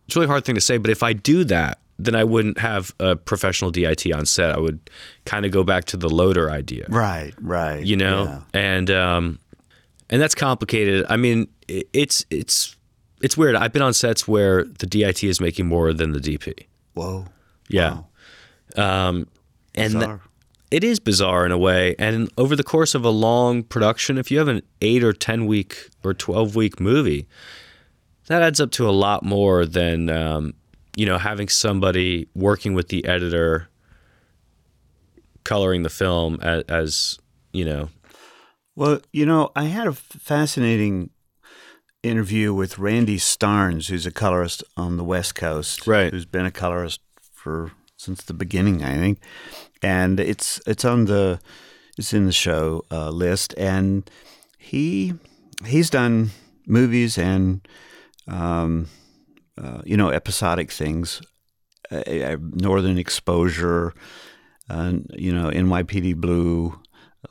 it's 0.06 0.16
a 0.16 0.20
really 0.20 0.28
hard 0.28 0.44
thing 0.44 0.54
to 0.54 0.60
say, 0.60 0.78
but 0.78 0.90
if 0.90 1.02
I 1.02 1.12
do 1.12 1.44
that, 1.44 1.78
then 1.98 2.14
I 2.14 2.24
wouldn't 2.24 2.58
have 2.58 2.92
a 2.98 3.16
professional 3.16 3.70
DIT 3.70 4.12
on 4.12 4.26
set. 4.26 4.54
I 4.54 4.58
would 4.58 4.90
kind 5.24 5.44
of 5.46 5.52
go 5.52 5.64
back 5.64 5.84
to 5.86 5.96
the 5.96 6.08
loader 6.08 6.50
idea, 6.50 6.86
right, 6.88 7.32
right. 7.40 7.84
you 7.84 7.96
know, 7.96 8.24
yeah. 8.24 8.60
and 8.60 8.90
um, 8.90 9.38
and 10.10 10.20
that's 10.20 10.34
complicated. 10.34 11.06
I 11.08 11.16
mean, 11.16 11.48
it's 11.68 12.24
it's 12.30 12.76
it's 13.22 13.36
weird. 13.36 13.54
I've 13.54 13.72
been 13.72 13.82
on 13.82 13.94
sets 13.94 14.26
where 14.26 14.64
the 14.64 14.86
DIT 14.86 15.24
is 15.24 15.40
making 15.40 15.66
more 15.66 15.92
than 15.92 16.12
the 16.12 16.20
DP. 16.20 16.66
Whoa, 16.94 17.26
Yeah. 17.68 17.98
Um, 18.76 19.26
and 19.74 19.92
th- 19.92 20.18
it 20.70 20.84
is 20.84 20.98
bizarre 21.00 21.44
in 21.44 21.52
a 21.52 21.58
way. 21.58 21.94
And 21.98 22.30
over 22.38 22.56
the 22.56 22.64
course 22.64 22.94
of 22.94 23.04
a 23.04 23.10
long 23.10 23.62
production, 23.62 24.18
if 24.18 24.30
you 24.30 24.38
have 24.38 24.48
an 24.48 24.62
eight 24.80 25.04
or 25.04 25.12
10 25.12 25.46
week 25.46 25.90
or 26.02 26.14
12 26.14 26.56
week 26.56 26.80
movie, 26.80 27.26
that 28.26 28.42
adds 28.42 28.60
up 28.60 28.70
to 28.72 28.88
a 28.88 28.90
lot 28.92 29.22
more 29.22 29.66
than, 29.66 30.08
um, 30.08 30.54
you 30.96 31.04
know, 31.04 31.18
having 31.18 31.48
somebody 31.48 32.28
working 32.34 32.72
with 32.74 32.88
the 32.88 33.04
editor 33.04 33.68
coloring 35.44 35.82
the 35.82 35.90
film 35.90 36.38
as, 36.40 36.62
as 36.68 37.18
you 37.52 37.64
know, 37.64 37.88
Well, 38.76 39.00
you 39.12 39.26
know, 39.26 39.50
I 39.54 39.64
had 39.64 39.86
a 39.86 39.92
fascinating 39.92 41.10
interview 42.02 42.54
with 42.54 42.78
Randy 42.78 43.18
Starnes, 43.18 43.88
who's 43.88 44.06
a 44.06 44.10
colorist 44.10 44.64
on 44.76 44.96
the 44.96 45.04
West 45.04 45.34
Coast, 45.34 45.86
Right. 45.86 46.12
Who's 46.12 46.24
been 46.24 46.46
a 46.46 46.50
colorist 46.50 47.00
for 47.32 47.72
since 48.02 48.24
the 48.24 48.34
beginning, 48.34 48.82
I 48.82 48.94
think, 48.94 49.20
and 49.82 50.18
it's 50.18 50.60
it's 50.66 50.84
on 50.84 51.04
the 51.04 51.40
it's 51.96 52.12
in 52.12 52.26
the 52.26 52.32
show 52.32 52.84
uh, 52.90 53.10
list, 53.10 53.54
and 53.56 54.10
he 54.58 55.14
he's 55.64 55.90
done 55.90 56.30
movies 56.66 57.16
and 57.16 57.66
um, 58.26 58.88
uh, 59.56 59.82
you 59.84 59.96
know 59.96 60.10
episodic 60.10 60.70
things, 60.72 61.22
uh, 61.90 62.02
uh, 62.10 62.36
Northern 62.40 62.98
Exposure, 62.98 63.94
you 64.68 65.32
know 65.32 65.50
NYPD 65.50 66.16
Blue. 66.16 66.78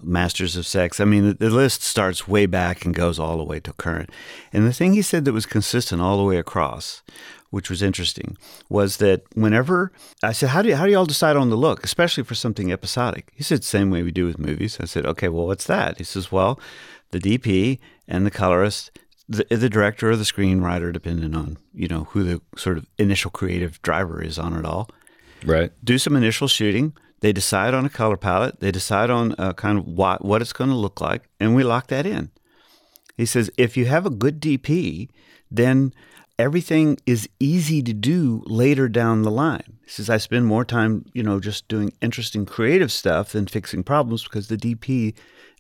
Masters 0.02 0.56
of 0.56 0.66
Sex. 0.66 1.02
I 1.02 1.06
mean, 1.06 1.28
the, 1.28 1.34
the 1.34 1.50
list 1.50 1.84
starts 1.84 2.26
way 2.26 2.46
back 2.46 2.86
and 2.86 2.96
goes 2.96 3.20
all 3.20 3.38
the 3.38 3.44
way 3.44 3.60
to 3.60 3.74
current. 3.74 4.10
And 4.54 4.66
the 4.66 4.72
thing 4.72 4.94
he 4.94 5.02
said 5.02 5.26
that 5.26 5.34
was 5.34 5.46
consistent 5.46 6.02
all 6.02 6.18
the 6.18 6.24
way 6.24 6.38
across, 6.38 7.04
which 7.52 7.70
was 7.70 7.82
interesting, 7.82 8.38
was 8.70 8.98
that 8.98 9.22
whenever 9.36 9.92
I 10.24 10.32
said, 10.32 10.50
"How 10.50 10.62
do 10.62 10.70
you, 10.70 10.76
how 10.76 10.86
do 10.86 10.92
you 10.92 10.98
all 10.98 11.06
decide 11.06 11.36
on 11.36 11.50
the 11.50 11.56
look, 11.56 11.84
especially 11.84 12.24
for 12.24 12.34
something 12.36 12.72
episodic?" 12.72 13.32
He 13.36 13.44
said, 13.44 13.64
"Same 13.64 13.92
way 13.92 14.02
we 14.02 14.12
do 14.12 14.26
with 14.26 14.40
movies." 14.40 14.78
I 14.82 14.86
said, 14.86 15.06
"Okay, 15.06 15.30
well, 15.30 15.46
what's 15.46 15.68
that?" 15.68 15.98
He 16.00 16.04
says, 16.04 16.32
"Well, 16.32 16.60
the 17.12 17.20
DP 17.20 17.80
and 18.08 18.26
the 18.26 18.32
colorist." 18.32 18.92
The, 19.30 19.46
the 19.50 19.70
director 19.70 20.12
or 20.12 20.18
the 20.18 20.26
screenwriter, 20.26 20.92
depending 20.92 21.36
on 21.36 21.58
you 21.74 21.88
know 21.88 22.06
who 22.10 22.24
the 22.24 22.42
sort 22.58 22.78
of 22.78 22.86
initial 22.98 23.32
creative 23.32 23.82
driver 23.82 24.22
is 24.22 24.38
on 24.38 24.52
it 24.58 24.66
all, 24.66 24.90
right? 25.46 25.72
do 25.82 25.98
some 25.98 26.18
initial 26.18 26.50
shooting. 26.50 26.94
They 27.22 27.32
decide 27.32 27.74
on 27.74 27.86
a 27.86 27.90
color 27.90 28.18
palette. 28.18 28.60
They 28.60 28.72
decide 28.72 29.10
on 29.10 29.36
uh, 29.38 29.54
kind 29.54 29.78
of 29.78 29.86
what, 29.88 30.26
what 30.26 30.42
it's 30.42 30.52
going 30.52 30.72
to 30.72 30.76
look 30.76 31.00
like, 31.00 31.30
and 31.40 31.56
we 31.56 31.64
lock 31.64 31.88
that 31.88 32.06
in. 32.06 32.32
He 33.16 33.26
says 33.26 33.50
if 33.58 33.78
you 33.78 33.86
have 33.86 34.06
a 34.06 34.10
good 34.10 34.42
DP, 34.42 35.08
then 35.50 35.94
everything 36.42 36.98
is 37.06 37.30
easy 37.40 37.84
to 37.84 37.94
do 37.94 38.44
later 38.48 38.90
down 38.90 39.22
the 39.22 39.32
line. 39.32 39.78
He 39.84 39.90
says 39.90 40.10
I 40.10 40.18
spend 40.18 40.46
more 40.48 40.66
time, 40.66 41.06
you 41.14 41.22
know, 41.22 41.40
just 41.40 41.68
doing 41.68 41.94
interesting 42.02 42.46
creative 42.46 42.92
stuff 42.92 43.32
than 43.32 43.46
fixing 43.46 43.84
problems 43.84 44.24
because 44.24 44.48
the 44.48 44.58
DP 44.58 45.16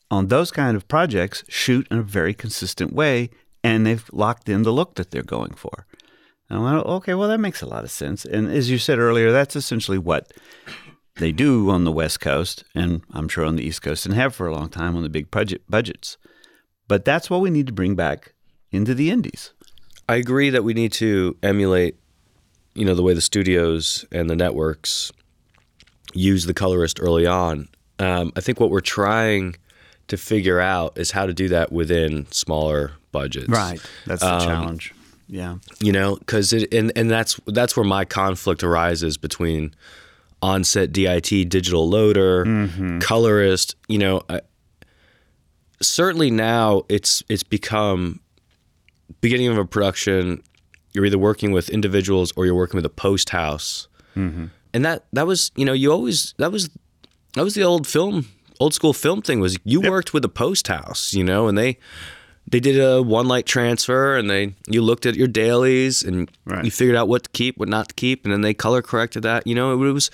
on 0.09 0.27
those 0.27 0.51
kind 0.51 0.75
of 0.75 0.87
projects 0.87 1.43
shoot 1.47 1.87
in 1.91 1.99
a 1.99 2.03
very 2.03 2.33
consistent 2.33 2.93
way, 2.93 3.29
and 3.63 3.85
they've 3.85 4.09
locked 4.11 4.49
in 4.49 4.63
the 4.63 4.73
look 4.73 4.95
that 4.95 5.11
they're 5.11 5.23
going 5.23 5.53
for. 5.53 5.85
And 6.49 6.59
I 6.59 6.73
went, 6.73 6.85
okay, 6.85 7.13
well, 7.13 7.29
that 7.29 7.37
makes 7.39 7.61
a 7.61 7.67
lot 7.67 7.85
of 7.85 7.91
sense. 7.91 8.25
And 8.25 8.51
as 8.51 8.69
you 8.69 8.77
said 8.77 8.99
earlier, 8.99 9.31
that's 9.31 9.55
essentially 9.55 9.99
what 9.99 10.33
they 11.15 11.31
do 11.31 11.69
on 11.69 11.83
the 11.83 11.91
West 11.91 12.19
Coast, 12.19 12.63
and 12.73 13.03
I'm 13.11 13.29
sure 13.29 13.45
on 13.45 13.55
the 13.55 13.63
East 13.63 13.81
Coast, 13.83 14.05
and 14.05 14.15
have 14.15 14.33
for 14.33 14.47
a 14.47 14.53
long 14.53 14.69
time 14.69 14.97
on 14.97 15.03
the 15.03 15.09
big 15.09 15.29
budget 15.31 15.61
budgets. 15.69 16.17
But 16.87 17.05
that's 17.05 17.29
what 17.29 17.41
we 17.41 17.51
need 17.51 17.67
to 17.67 17.73
bring 17.73 17.95
back 17.95 18.33
into 18.71 18.93
the 18.93 19.11
Indies. 19.11 19.53
I 20.09 20.15
agree 20.15 20.49
that 20.49 20.63
we 20.63 20.73
need 20.73 20.91
to 20.93 21.37
emulate, 21.41 21.95
you 22.73 22.85
know, 22.85 22.95
the 22.95 23.03
way 23.03 23.13
the 23.13 23.21
studios 23.21 24.05
and 24.11 24.29
the 24.29 24.35
networks 24.35 25.11
use 26.13 26.45
the 26.45 26.53
colorist 26.53 26.99
early 27.01 27.25
on. 27.25 27.69
Um, 27.99 28.31
I 28.35 28.41
think 28.41 28.59
what 28.59 28.69
we're 28.71 28.81
trying 28.81 29.55
to 30.07 30.17
figure 30.17 30.59
out 30.59 30.97
is 30.97 31.11
how 31.11 31.25
to 31.25 31.33
do 31.33 31.47
that 31.49 31.71
within 31.71 32.29
smaller 32.31 32.91
budgets. 33.11 33.47
Right, 33.47 33.81
that's 34.05 34.21
the 34.21 34.39
challenge. 34.39 34.93
Yeah. 35.27 35.57
You 35.79 35.93
know, 35.93 36.17
because 36.17 36.51
it 36.51 36.73
and 36.73 36.91
and 36.95 37.09
that's 37.09 37.39
that's 37.47 37.77
where 37.77 37.85
my 37.85 38.03
conflict 38.03 38.63
arises 38.63 39.17
between 39.17 39.73
onset 40.41 40.91
DIT 40.91 41.47
digital 41.47 41.87
loader, 41.87 42.99
colorist. 42.99 43.75
You 43.87 43.99
know, 43.99 44.23
I, 44.29 44.41
certainly 45.81 46.31
now 46.31 46.83
it's 46.89 47.23
it's 47.29 47.43
become 47.43 48.19
beginning 49.21 49.47
of 49.47 49.57
a 49.57 49.65
production. 49.65 50.41
You're 50.93 51.05
either 51.05 51.17
working 51.17 51.51
with 51.51 51.69
individuals 51.69 52.33
or 52.35 52.45
you're 52.45 52.55
working 52.55 52.77
with 52.77 52.85
a 52.85 52.89
post 52.89 53.29
house, 53.29 53.87
mm-hmm. 54.15 54.47
and 54.73 54.85
that 54.85 55.05
that 55.13 55.27
was 55.27 55.51
you 55.55 55.65
know 55.65 55.73
you 55.73 55.91
always 55.91 56.33
that 56.37 56.51
was 56.51 56.69
that 57.35 57.43
was 57.43 57.55
the 57.55 57.63
old 57.63 57.87
film 57.87 58.27
old 58.61 58.73
school 58.73 58.93
film 58.93 59.21
thing 59.21 59.39
was 59.39 59.57
you 59.63 59.81
worked 59.81 60.13
with 60.13 60.23
a 60.23 60.29
post 60.29 60.67
house 60.67 61.13
you 61.13 61.23
know 61.23 61.47
and 61.47 61.57
they 61.57 61.77
they 62.47 62.59
did 62.59 62.79
a 62.79 63.01
one 63.01 63.27
light 63.27 63.47
transfer 63.47 64.15
and 64.15 64.29
they 64.29 64.53
you 64.67 64.83
looked 64.83 65.05
at 65.07 65.15
your 65.15 65.27
dailies 65.27 66.03
and 66.03 66.29
Right. 66.45 66.63
you 66.63 66.69
figured 66.69 66.95
out 66.95 67.07
what 67.07 67.23
to 67.23 67.29
keep 67.31 67.57
what 67.57 67.69
not 67.69 67.89
to 67.89 67.95
keep 67.95 68.23
and 68.23 68.31
then 68.31 68.41
they 68.41 68.53
color 68.53 68.81
corrected 68.83 69.23
that 69.23 69.47
you 69.47 69.55
know 69.55 69.73
it 69.73 69.91
was 69.91 70.11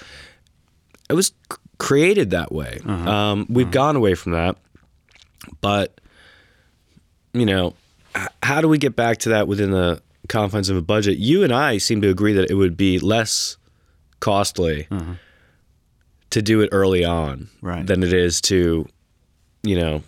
it 1.09 1.13
was 1.13 1.31
created 1.77 2.31
that 2.31 2.51
way. 2.51 2.79
Uh-huh. 2.85 3.09
Um, 3.09 3.45
we've 3.49 3.67
uh-huh. 3.67 3.71
gone 3.71 3.95
away 3.97 4.15
from 4.15 4.31
that 4.31 4.57
but 5.59 5.99
you 7.33 7.45
know 7.45 7.73
how 8.43 8.61
do 8.61 8.67
we 8.67 8.77
get 8.77 8.95
back 8.95 9.17
to 9.19 9.29
that 9.29 9.47
within 9.47 9.71
the 9.71 10.01
confines 10.29 10.69
of 10.69 10.77
a 10.77 10.81
budget? 10.81 11.17
You 11.17 11.43
and 11.43 11.53
i 11.53 11.77
seem 11.77 12.01
to 12.01 12.09
agree 12.09 12.33
that 12.33 12.49
it 12.49 12.55
would 12.55 12.75
be 12.77 12.99
less 12.99 13.57
costly 14.19 14.87
mm-hmm. 14.89 15.13
to 16.31 16.41
do 16.41 16.61
it 16.61 16.69
early 16.71 17.05
on 17.05 17.49
Right. 17.61 17.85
than 17.85 18.03
it 18.03 18.13
is 18.13 18.41
to 18.41 18.87
you 19.63 19.79
know 19.79 20.03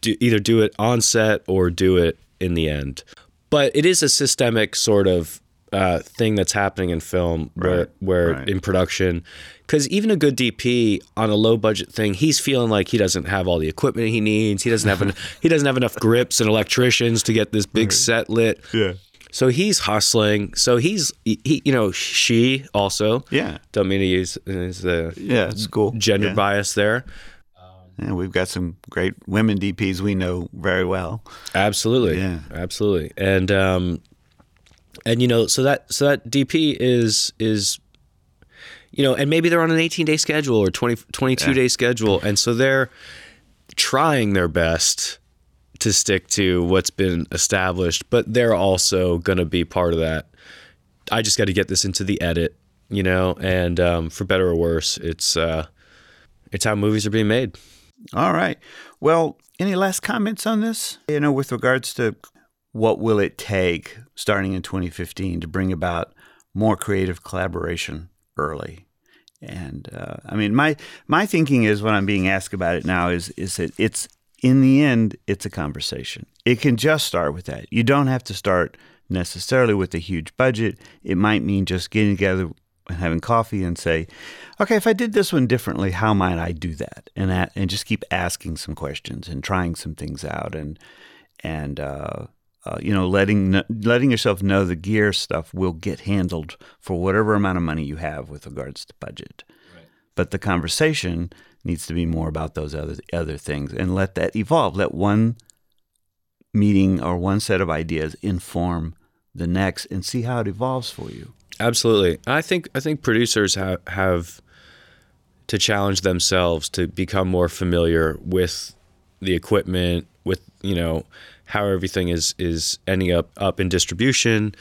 do, 0.00 0.16
either 0.20 0.38
do 0.38 0.62
it 0.62 0.74
on 0.78 1.00
set 1.00 1.42
or 1.46 1.70
do 1.70 1.96
it 1.96 2.18
in 2.40 2.54
the 2.54 2.68
end. 2.68 3.04
But 3.50 3.74
it 3.74 3.84
is 3.84 4.02
a 4.02 4.08
systemic 4.08 4.74
sort 4.74 5.06
of 5.06 5.40
uh, 5.72 6.00
thing 6.00 6.34
that's 6.34 6.52
happening 6.52 6.90
in 6.90 7.00
film 7.00 7.50
where 7.54 7.78
Right, 7.78 7.88
where 8.00 8.32
right. 8.32 8.48
in 8.48 8.60
production 8.60 9.22
because 9.62 9.88
even 9.88 10.10
a 10.10 10.16
good 10.16 10.36
DP 10.36 11.00
on 11.16 11.30
a 11.30 11.36
low 11.36 11.56
budget 11.56 11.92
thing 11.92 12.14
he's 12.14 12.40
feeling 12.40 12.70
like 12.70 12.88
he 12.88 12.98
doesn't 12.98 13.26
have 13.26 13.46
all 13.46 13.58
the 13.58 13.68
equipment 13.68 14.08
he 14.08 14.20
needs 14.20 14.62
he 14.64 14.70
doesn't 14.70 14.88
have 14.88 15.00
en- 15.02 15.14
he 15.40 15.48
doesn't 15.48 15.66
have 15.66 15.76
enough 15.76 15.94
grips 15.96 16.40
and 16.40 16.48
electricians 16.50 17.22
to 17.22 17.32
get 17.32 17.52
this 17.52 17.66
big 17.66 17.92
set 17.92 18.28
lit 18.28 18.60
Yeah. 18.74 18.94
so 19.30 19.46
he's 19.46 19.78
hustling 19.80 20.54
so 20.54 20.76
he's 20.78 21.12
he 21.24 21.62
you 21.64 21.72
know 21.72 21.92
she 21.92 22.64
also 22.74 23.24
Yeah. 23.30 23.58
don't 23.70 23.86
mean 23.86 24.00
to 24.00 24.06
use, 24.06 24.36
use 24.46 24.80
the 24.82 25.14
Yeah. 25.16 25.50
It's 25.50 25.68
cool. 25.68 25.92
gender 25.92 26.28
yeah. 26.28 26.34
bias 26.34 26.74
there 26.74 27.04
Yeah, 28.02 28.12
we've 28.12 28.32
got 28.32 28.48
some 28.48 28.76
great 28.88 29.14
women 29.28 29.58
DPs 29.60 30.00
we 30.00 30.14
know 30.14 30.48
very 30.54 30.84
well. 30.86 31.22
Absolutely. 31.54 32.18
Yeah. 32.18 32.38
Absolutely. 32.50 33.12
And 33.18 33.52
um 33.52 34.00
and 35.06 35.20
you 35.22 35.28
know, 35.28 35.46
so 35.46 35.62
that 35.62 35.92
so 35.92 36.06
that 36.06 36.28
DP 36.28 36.76
is 36.78 37.32
is 37.38 37.78
you 38.92 39.04
know, 39.04 39.14
and 39.14 39.30
maybe 39.30 39.48
they're 39.48 39.62
on 39.62 39.70
an 39.70 39.78
18 39.78 40.06
day 40.06 40.16
schedule 40.16 40.56
or 40.56 40.70
20 40.70 40.96
22 41.12 41.54
day 41.54 41.68
schedule 41.68 42.20
and 42.20 42.38
so 42.38 42.54
they're 42.54 42.90
trying 43.76 44.32
their 44.32 44.48
best 44.48 45.18
to 45.78 45.92
stick 45.92 46.28
to 46.28 46.62
what's 46.64 46.90
been 46.90 47.26
established, 47.32 48.08
but 48.10 48.32
they're 48.32 48.54
also 48.54 49.18
going 49.18 49.38
to 49.38 49.44
be 49.44 49.64
part 49.64 49.94
of 49.94 50.00
that. 50.00 50.28
I 51.10 51.22
just 51.22 51.38
got 51.38 51.46
to 51.46 51.52
get 51.52 51.68
this 51.68 51.84
into 51.84 52.04
the 52.04 52.20
edit, 52.20 52.56
you 52.88 53.02
know, 53.02 53.34
and 53.40 53.80
um, 53.80 54.10
for 54.10 54.24
better 54.24 54.48
or 54.48 54.56
worse, 54.56 54.96
it's 54.98 55.36
uh 55.36 55.66
it's 56.52 56.64
how 56.64 56.74
movies 56.74 57.06
are 57.06 57.10
being 57.10 57.28
made. 57.28 57.56
All 58.14 58.32
right. 58.32 58.58
Well, 58.98 59.38
any 59.58 59.74
last 59.74 60.00
comments 60.00 60.46
on 60.46 60.60
this? 60.60 60.98
You 61.08 61.20
know, 61.20 61.32
with 61.32 61.52
regards 61.52 61.94
to 61.94 62.16
what 62.72 62.98
will 62.98 63.18
it 63.18 63.38
take 63.38 63.98
starting 64.14 64.52
in 64.52 64.62
2015 64.62 65.40
to 65.40 65.48
bring 65.48 65.72
about 65.72 66.14
more 66.54 66.76
creative 66.76 67.24
collaboration 67.24 68.08
early? 68.36 68.86
And 69.42 69.88
uh, 69.94 70.16
I 70.26 70.36
mean, 70.36 70.54
my 70.54 70.76
my 71.06 71.26
thinking 71.26 71.64
is 71.64 71.82
when 71.82 71.94
I'm 71.94 72.06
being 72.06 72.28
asked 72.28 72.52
about 72.52 72.76
it 72.76 72.84
now 72.84 73.08
is 73.08 73.30
is 73.30 73.56
that 73.56 73.72
it's 73.78 74.08
in 74.42 74.60
the 74.60 74.82
end 74.82 75.16
it's 75.26 75.46
a 75.46 75.50
conversation. 75.50 76.26
It 76.44 76.60
can 76.60 76.76
just 76.76 77.06
start 77.06 77.32
with 77.34 77.46
that. 77.46 77.72
You 77.72 77.82
don't 77.82 78.08
have 78.08 78.24
to 78.24 78.34
start 78.34 78.76
necessarily 79.08 79.74
with 79.74 79.94
a 79.94 79.98
huge 79.98 80.36
budget. 80.36 80.78
It 81.02 81.16
might 81.16 81.42
mean 81.42 81.64
just 81.64 81.90
getting 81.90 82.16
together 82.16 82.50
and 82.88 82.98
having 82.98 83.20
coffee 83.20 83.64
and 83.64 83.78
say, 83.78 84.06
okay, 84.60 84.76
if 84.76 84.86
I 84.86 84.92
did 84.92 85.12
this 85.12 85.32
one 85.32 85.46
differently, 85.46 85.90
how 85.90 86.14
might 86.14 86.38
I 86.38 86.52
do 86.52 86.74
that? 86.74 87.10
And 87.16 87.30
that, 87.30 87.52
and 87.54 87.70
just 87.70 87.86
keep 87.86 88.04
asking 88.10 88.56
some 88.56 88.74
questions 88.74 89.28
and 89.28 89.42
trying 89.42 89.74
some 89.74 89.94
things 89.94 90.24
out 90.24 90.54
and 90.54 90.78
and 91.42 91.80
uh, 91.80 92.26
uh, 92.66 92.78
you 92.80 92.92
know 92.92 93.08
letting 93.08 93.62
letting 93.68 94.10
yourself 94.10 94.42
know 94.42 94.64
the 94.64 94.76
gear 94.76 95.12
stuff 95.12 95.52
will 95.54 95.72
get 95.72 96.00
handled 96.00 96.56
for 96.78 97.00
whatever 97.00 97.34
amount 97.34 97.56
of 97.56 97.62
money 97.62 97.84
you 97.84 97.96
have 97.96 98.28
with 98.28 98.46
regards 98.46 98.84
to 98.84 98.94
budget. 99.00 99.44
But 100.14 100.32
the 100.32 100.38
conversation 100.38 101.32
needs 101.64 101.86
to 101.86 101.94
be 101.94 102.04
more 102.04 102.28
about 102.28 102.54
those 102.54 102.74
other 102.74 102.96
other 103.12 103.36
things 103.36 103.72
and 103.72 103.94
let 103.94 104.14
that 104.16 104.36
evolve. 104.36 104.76
Let 104.76 104.92
one 104.94 105.36
meeting 106.52 107.02
or 107.02 107.16
one 107.16 107.40
set 107.40 107.60
of 107.60 107.70
ideas 107.70 108.14
inform 108.22 108.94
the 109.34 109.46
next 109.46 109.86
and 109.86 110.04
see 110.04 110.22
how 110.22 110.40
it 110.40 110.48
evolves 110.48 110.90
for 110.90 111.10
you. 111.10 111.32
Absolutely. 111.58 112.18
I 112.26 112.42
think 112.42 112.68
I 112.74 112.80
think 112.80 113.02
producers 113.02 113.54
have 113.54 113.80
have 113.86 114.40
to 115.46 115.58
challenge 115.58 116.02
themselves 116.02 116.68
to 116.70 116.86
become 116.86 117.28
more 117.28 117.48
familiar 117.48 118.18
with 118.24 118.74
the 119.20 119.34
equipment, 119.34 120.06
with 120.24 120.42
you 120.62 120.74
know 120.74 121.04
how 121.50 121.66
everything 121.66 122.08
is 122.08 122.34
is 122.38 122.78
ending 122.86 123.12
up 123.12 123.30
up 123.36 123.60
in 123.60 123.68
distribution, 123.68 124.54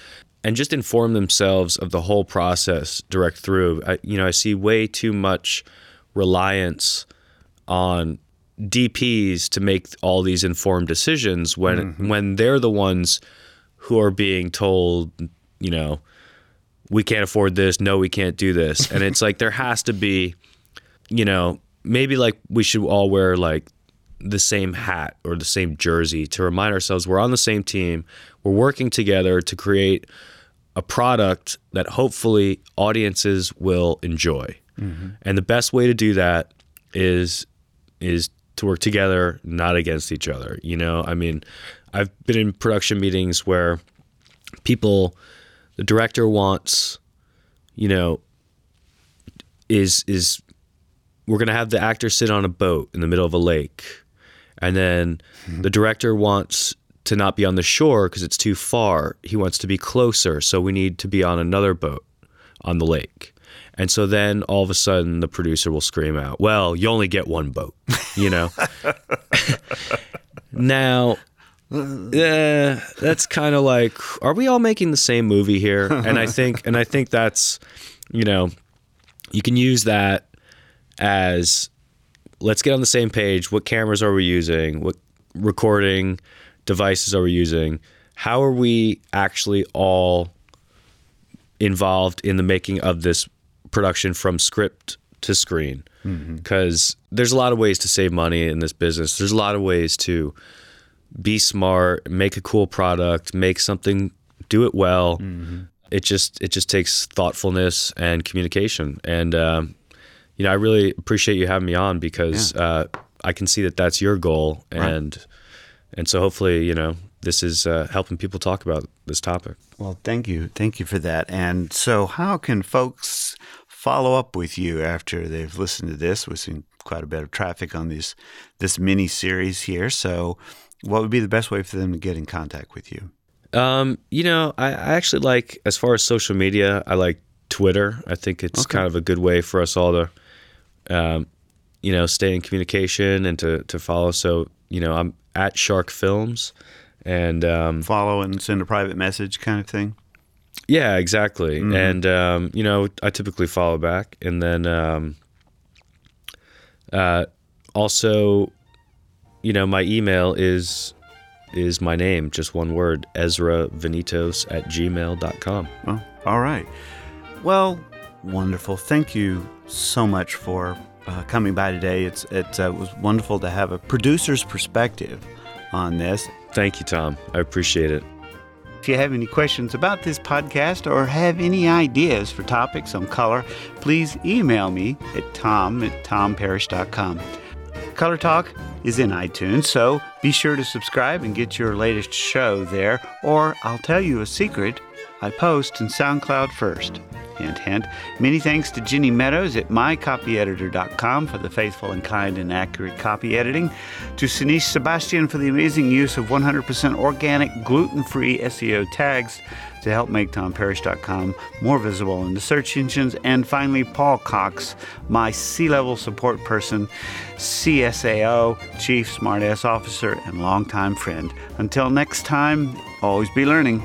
and 0.43 0.55
just 0.55 0.73
inform 0.73 1.13
themselves 1.13 1.77
of 1.77 1.91
the 1.91 2.01
whole 2.01 2.23
process 2.23 3.01
direct 3.09 3.37
through. 3.37 3.81
I, 3.85 3.99
you 4.01 4.17
know, 4.17 4.27
I 4.27 4.31
see 4.31 4.55
way 4.55 4.87
too 4.87 5.13
much 5.13 5.63
reliance 6.13 7.05
on 7.67 8.19
DPs 8.59 9.47
to 9.49 9.59
make 9.59 9.87
all 10.01 10.21
these 10.21 10.43
informed 10.43 10.87
decisions 10.87 11.57
when 11.57 11.77
mm-hmm. 11.77 12.07
when 12.07 12.35
they're 12.35 12.59
the 12.59 12.69
ones 12.69 13.21
who 13.77 13.99
are 13.99 14.11
being 14.11 14.51
told, 14.51 15.11
you 15.59 15.71
know, 15.71 15.99
we 16.89 17.03
can't 17.03 17.23
afford 17.23 17.55
this, 17.55 17.79
no, 17.79 17.97
we 17.97 18.09
can't 18.09 18.35
do 18.35 18.51
this. 18.51 18.91
And 18.91 19.03
it's 19.03 19.21
like 19.21 19.37
there 19.37 19.51
has 19.51 19.83
to 19.83 19.93
be, 19.93 20.35
you 21.09 21.23
know, 21.23 21.59
maybe 21.83 22.17
like 22.17 22.37
we 22.49 22.63
should 22.63 22.83
all 22.83 23.09
wear 23.09 23.37
like 23.37 23.69
the 24.19 24.39
same 24.39 24.73
hat 24.73 25.17
or 25.23 25.35
the 25.35 25.45
same 25.45 25.77
jersey 25.77 26.27
to 26.27 26.43
remind 26.43 26.73
ourselves 26.73 27.07
we're 27.07 27.19
on 27.19 27.31
the 27.31 27.37
same 27.37 27.63
team. 27.63 28.05
We're 28.43 28.51
working 28.51 28.89
together 28.89 29.41
to 29.41 29.55
create 29.55 30.05
a 30.75 30.81
product 30.81 31.57
that 31.73 31.87
hopefully 31.87 32.61
audiences 32.75 33.53
will 33.57 33.99
enjoy. 34.01 34.55
Mm-hmm. 34.79 35.09
And 35.23 35.37
the 35.37 35.41
best 35.41 35.73
way 35.73 35.87
to 35.87 35.93
do 35.93 36.13
that 36.13 36.53
is 36.93 37.45
is 37.99 38.29
to 38.55 38.65
work 38.65 38.79
together, 38.79 39.39
not 39.43 39.75
against 39.75 40.11
each 40.11 40.27
other. 40.27 40.59
You 40.63 40.77
know, 40.77 41.03
I 41.05 41.13
mean, 41.13 41.43
I've 41.93 42.09
been 42.25 42.37
in 42.37 42.53
production 42.53 42.99
meetings 42.99 43.45
where 43.45 43.79
people, 44.63 45.15
the 45.75 45.83
director 45.83 46.27
wants, 46.27 46.99
you 47.75 47.87
know, 47.87 48.19
is 49.69 50.03
is 50.07 50.41
we're 51.27 51.37
gonna 51.37 51.53
have 51.53 51.69
the 51.69 51.81
actor 51.81 52.09
sit 52.09 52.29
on 52.29 52.45
a 52.45 52.49
boat 52.49 52.89
in 52.93 53.01
the 53.01 53.07
middle 53.07 53.25
of 53.25 53.33
a 53.33 53.37
lake, 53.37 53.83
and 54.59 54.75
then 54.75 55.21
mm-hmm. 55.45 55.61
the 55.61 55.69
director 55.69 56.15
wants 56.15 56.75
to 57.05 57.15
not 57.15 57.35
be 57.35 57.45
on 57.45 57.55
the 57.55 57.63
shore 57.63 58.07
because 58.07 58.23
it's 58.23 58.37
too 58.37 58.55
far. 58.55 59.17
He 59.23 59.35
wants 59.35 59.57
to 59.59 59.67
be 59.67 59.77
closer, 59.77 60.41
so 60.41 60.61
we 60.61 60.71
need 60.71 60.97
to 60.99 61.07
be 61.07 61.23
on 61.23 61.39
another 61.39 61.73
boat 61.73 62.05
on 62.61 62.77
the 62.77 62.85
lake. 62.85 63.33
And 63.75 63.89
so 63.89 64.05
then 64.05 64.43
all 64.43 64.61
of 64.63 64.69
a 64.69 64.73
sudden 64.73 65.21
the 65.21 65.27
producer 65.27 65.71
will 65.71 65.81
scream 65.81 66.17
out, 66.17 66.39
"Well, 66.39 66.75
you 66.75 66.89
only 66.89 67.07
get 67.07 67.27
one 67.27 67.51
boat," 67.51 67.73
you 68.15 68.29
know. 68.29 68.51
now, 70.51 71.17
yeah, 71.71 72.81
that's 72.99 73.25
kind 73.25 73.55
of 73.55 73.63
like, 73.63 73.93
are 74.23 74.33
we 74.33 74.47
all 74.47 74.59
making 74.59 74.91
the 74.91 74.97
same 74.97 75.25
movie 75.27 75.59
here? 75.59 75.87
And 75.87 76.17
I 76.17 76.25
think, 76.25 76.65
and 76.65 76.75
I 76.75 76.83
think 76.83 77.09
that's, 77.09 77.59
you 78.11 78.23
know, 78.23 78.49
you 79.31 79.41
can 79.41 79.55
use 79.55 79.83
that 79.83 80.27
as, 80.99 81.69
let's 82.41 82.61
get 82.61 82.73
on 82.73 82.79
the 82.79 82.85
same 82.85 83.09
page. 83.09 83.51
What 83.51 83.65
cameras 83.65 84.01
are 84.03 84.13
we 84.13 84.23
using? 84.23 84.81
What 84.81 84.95
recording 85.35 86.19
devices 86.65 87.13
are 87.15 87.21
we 87.21 87.31
using? 87.31 87.79
How 88.15 88.41
are 88.41 88.51
we 88.51 89.01
actually 89.13 89.65
all 89.73 90.29
involved 91.59 92.21
in 92.23 92.37
the 92.37 92.43
making 92.43 92.81
of 92.81 93.01
this 93.01 93.27
production 93.71 94.13
from 94.13 94.39
script 94.39 94.97
to 95.21 95.35
screen 95.35 95.83
because 96.03 96.95
mm-hmm. 96.95 97.15
there's 97.15 97.31
a 97.31 97.37
lot 97.37 97.51
of 97.51 97.59
ways 97.59 97.77
to 97.79 97.87
save 97.87 98.11
money 98.11 98.47
in 98.47 98.59
this 98.59 98.73
business. 98.73 99.17
There's 99.17 99.31
a 99.31 99.37
lot 99.37 99.55
of 99.55 99.61
ways 99.61 99.97
to 99.97 100.33
be 101.21 101.39
smart, 101.39 102.09
make 102.09 102.37
a 102.37 102.41
cool 102.41 102.67
product, 102.67 103.33
make 103.33 103.59
something, 103.59 104.11
do 104.47 104.65
it 104.65 104.73
well. 104.73 105.17
Mm-hmm. 105.17 105.63
It 105.91 106.03
just 106.03 106.41
it 106.41 106.49
just 106.49 106.69
takes 106.69 107.07
thoughtfulness 107.07 107.91
and 107.97 108.23
communication. 108.23 108.99
And 109.03 109.33
um, 109.35 109.75
you 110.39 110.45
know, 110.45 110.51
I 110.51 110.55
really 110.55 110.91
appreciate 110.97 111.35
you 111.35 111.45
having 111.45 111.67
me 111.67 111.75
on 111.75 111.99
because 111.99 112.53
yeah. 112.55 112.61
uh, 112.61 112.85
I 113.23 113.33
can 113.33 113.45
see 113.45 113.61
that 113.61 113.77
that's 113.77 114.01
your 114.01 114.17
goal, 114.17 114.65
and 114.71 115.15
right. 115.15 115.27
and 115.93 116.07
so 116.07 116.19
hopefully, 116.19 116.65
you 116.65 116.73
know, 116.73 116.95
this 117.21 117.43
is 117.43 117.67
uh, 117.67 117.87
helping 117.91 118.17
people 118.17 118.39
talk 118.39 118.65
about 118.65 118.89
this 119.05 119.21
topic. 119.21 119.57
Well, 119.77 119.99
thank 120.03 120.27
you, 120.27 120.47
thank 120.47 120.79
you 120.79 120.87
for 120.87 120.97
that. 120.99 121.29
And 121.29 121.71
so, 121.71 122.07
how 122.07 122.37
can 122.37 122.63
folks 122.63 123.35
follow 123.79 124.15
up 124.15 124.35
with 124.35 124.57
you 124.57 124.81
after 124.81 125.25
they've 125.25 125.57
listened 125.57 125.89
to 125.89 125.95
this. 125.95 126.27
We've 126.27 126.37
seen 126.37 126.65
quite 126.79 127.01
a 127.01 127.07
bit 127.07 127.23
of 127.23 127.31
traffic 127.31 127.73
on 127.73 127.87
this 127.87 128.13
this 128.57 128.77
mini 128.77 129.07
series 129.07 129.61
here. 129.61 129.89
So, 129.89 130.37
what 130.81 131.01
would 131.01 131.09
be 131.09 131.21
the 131.21 131.29
best 131.29 131.49
way 131.49 131.63
for 131.63 131.77
them 131.77 131.93
to 131.93 131.97
get 131.97 132.17
in 132.17 132.25
contact 132.25 132.75
with 132.75 132.91
you? 132.91 133.09
Um, 133.57 133.97
you 134.11 134.23
know, 134.23 134.53
I, 134.57 134.67
I, 134.67 134.93
actually 134.95 135.21
like 135.21 135.57
as 135.65 135.77
far 135.77 135.93
as 135.93 136.03
social 136.03 136.35
media, 136.35 136.83
I 136.85 136.95
like 136.95 137.21
Twitter. 137.47 138.03
I 138.05 138.15
think 138.15 138.43
it's 138.43 138.65
okay. 138.65 138.77
kind 138.77 138.85
of 138.85 138.95
a 138.95 139.01
good 139.01 139.17
way 139.17 139.39
for 139.41 139.61
us 139.61 139.77
all 139.77 139.93
to, 139.93 140.09
um, 140.89 141.27
you 141.81 141.91
know, 141.91 142.05
stay 142.05 142.35
in 142.35 142.41
communication 142.41 143.25
and 143.25 143.37
to 143.39 143.63
to 143.63 143.79
follow. 143.79 144.11
So, 144.11 144.47
you 144.69 144.79
know, 144.79 144.93
I'm 144.93 145.13
at 145.35 145.57
Shark 145.57 145.89
Films, 145.89 146.53
and 147.03 147.45
um, 147.45 147.81
follow 147.81 148.21
and 148.21 148.41
send 148.41 148.61
a 148.61 148.65
private 148.65 148.97
message, 148.97 149.39
kind 149.39 149.59
of 149.59 149.67
thing. 149.67 149.95
Yeah, 150.67 150.97
exactly. 150.97 151.59
Mm-hmm. 151.59 151.75
And 151.75 152.05
um, 152.05 152.51
you 152.53 152.63
know, 152.63 152.87
I 153.01 153.09
typically 153.09 153.47
follow 153.47 153.77
back, 153.77 154.17
and 154.21 154.41
then 154.43 154.65
um, 154.65 155.15
uh, 156.91 157.25
also, 157.73 158.51
you 159.41 159.53
know, 159.53 159.65
my 159.65 159.81
email 159.81 160.33
is 160.33 160.93
is 161.53 161.81
my 161.81 161.95
name, 161.95 162.29
just 162.29 162.53
one 162.53 162.75
word, 162.75 163.07
Ezra 163.15 163.67
Venetos 163.69 164.45
at 164.51 164.65
gmail.com. 164.65 165.67
Well, 165.85 166.05
all 166.25 166.39
right. 166.41 166.67
Well, 167.43 167.79
wonderful. 168.23 168.77
Thank 168.77 169.15
you 169.15 169.47
so 169.69 170.05
much 170.07 170.35
for 170.35 170.77
uh, 171.07 171.23
coming 171.23 171.53
by 171.53 171.71
today. 171.71 172.05
It's 172.05 172.25
it 172.25 172.59
uh, 172.59 172.71
was 172.71 172.89
wonderful 172.97 173.39
to 173.39 173.49
have 173.49 173.71
a 173.71 173.77
producer's 173.77 174.43
perspective 174.43 175.25
on 175.71 175.97
this. 175.97 176.27
Thank 176.53 176.79
you, 176.79 176.85
Tom. 176.85 177.17
I 177.33 177.39
appreciate 177.39 177.91
it. 177.91 178.03
If 178.79 178.87
you 178.87 178.95
have 178.95 179.11
any 179.13 179.25
questions 179.25 179.73
about 179.73 180.03
this 180.03 180.17
podcast 180.17 180.89
or 180.89 181.05
have 181.05 181.41
any 181.41 181.67
ideas 181.67 182.31
for 182.31 182.43
topics 182.43 182.95
on 182.95 183.07
color, 183.07 183.43
please 183.81 184.17
email 184.23 184.71
me 184.71 184.95
at 185.15 185.33
tom 185.33 185.83
at 185.83 186.05
tomparish.com. 186.05 187.19
Color 187.95 188.17
Talk 188.17 188.53
is 188.85 188.97
in 188.97 189.09
iTunes, 189.09 189.65
so 189.65 189.99
be 190.21 190.31
sure 190.31 190.55
to 190.55 190.63
subscribe 190.63 191.23
and 191.23 191.35
get 191.35 191.59
your 191.59 191.75
latest 191.75 192.13
show 192.13 192.63
there, 192.63 193.01
or 193.23 193.55
I'll 193.63 193.77
tell 193.79 193.99
you 193.99 194.21
a 194.21 194.25
secret 194.25 194.79
I 195.21 195.29
post 195.31 195.81
in 195.81 195.87
SoundCloud 195.87 196.51
first. 196.51 197.01
Hint, 197.37 197.57
hint. 197.59 197.85
Many 198.19 198.39
thanks 198.39 198.69
to 198.71 198.81
Jenny 198.81 199.11
Meadows 199.11 199.55
at 199.55 199.69
mycopyeditor.com 199.69 201.27
for 201.27 201.37
the 201.37 201.49
faithful 201.49 201.91
and 201.91 202.03
kind 202.03 202.37
and 202.37 202.51
accurate 202.51 202.97
copy 202.97 203.37
editing, 203.37 203.71
to 204.17 204.25
Sinish 204.25 204.63
Sebastian 204.63 205.27
for 205.27 205.37
the 205.37 205.47
amazing 205.47 205.89
use 205.89 206.17
of 206.17 206.25
100% 206.25 206.97
organic, 206.97 207.49
gluten 207.63 208.03
free 208.03 208.39
SEO 208.39 208.85
tags 208.91 209.39
to 209.83 209.89
help 209.89 210.09
make 210.09 210.31
tomparish.com 210.31 211.33
more 211.61 211.79
visible 211.79 212.25
in 212.25 212.33
the 212.33 212.41
search 212.41 212.75
engines, 212.75 213.15
and 213.23 213.47
finally, 213.47 213.85
Paul 213.85 214.17
Cox, 214.17 214.75
my 215.07 215.31
C 215.31 215.69
level 215.69 215.95
support 215.95 216.43
person, 216.43 216.87
CSAO, 217.37 218.57
Chief 218.79 219.09
Smartass 219.17 219.63
Officer, 219.63 220.19
and 220.25 220.41
longtime 220.41 220.95
friend. 220.95 221.33
Until 221.57 221.89
next 221.89 222.25
time, 222.25 222.75
always 223.01 223.29
be 223.29 223.45
learning. 223.45 223.81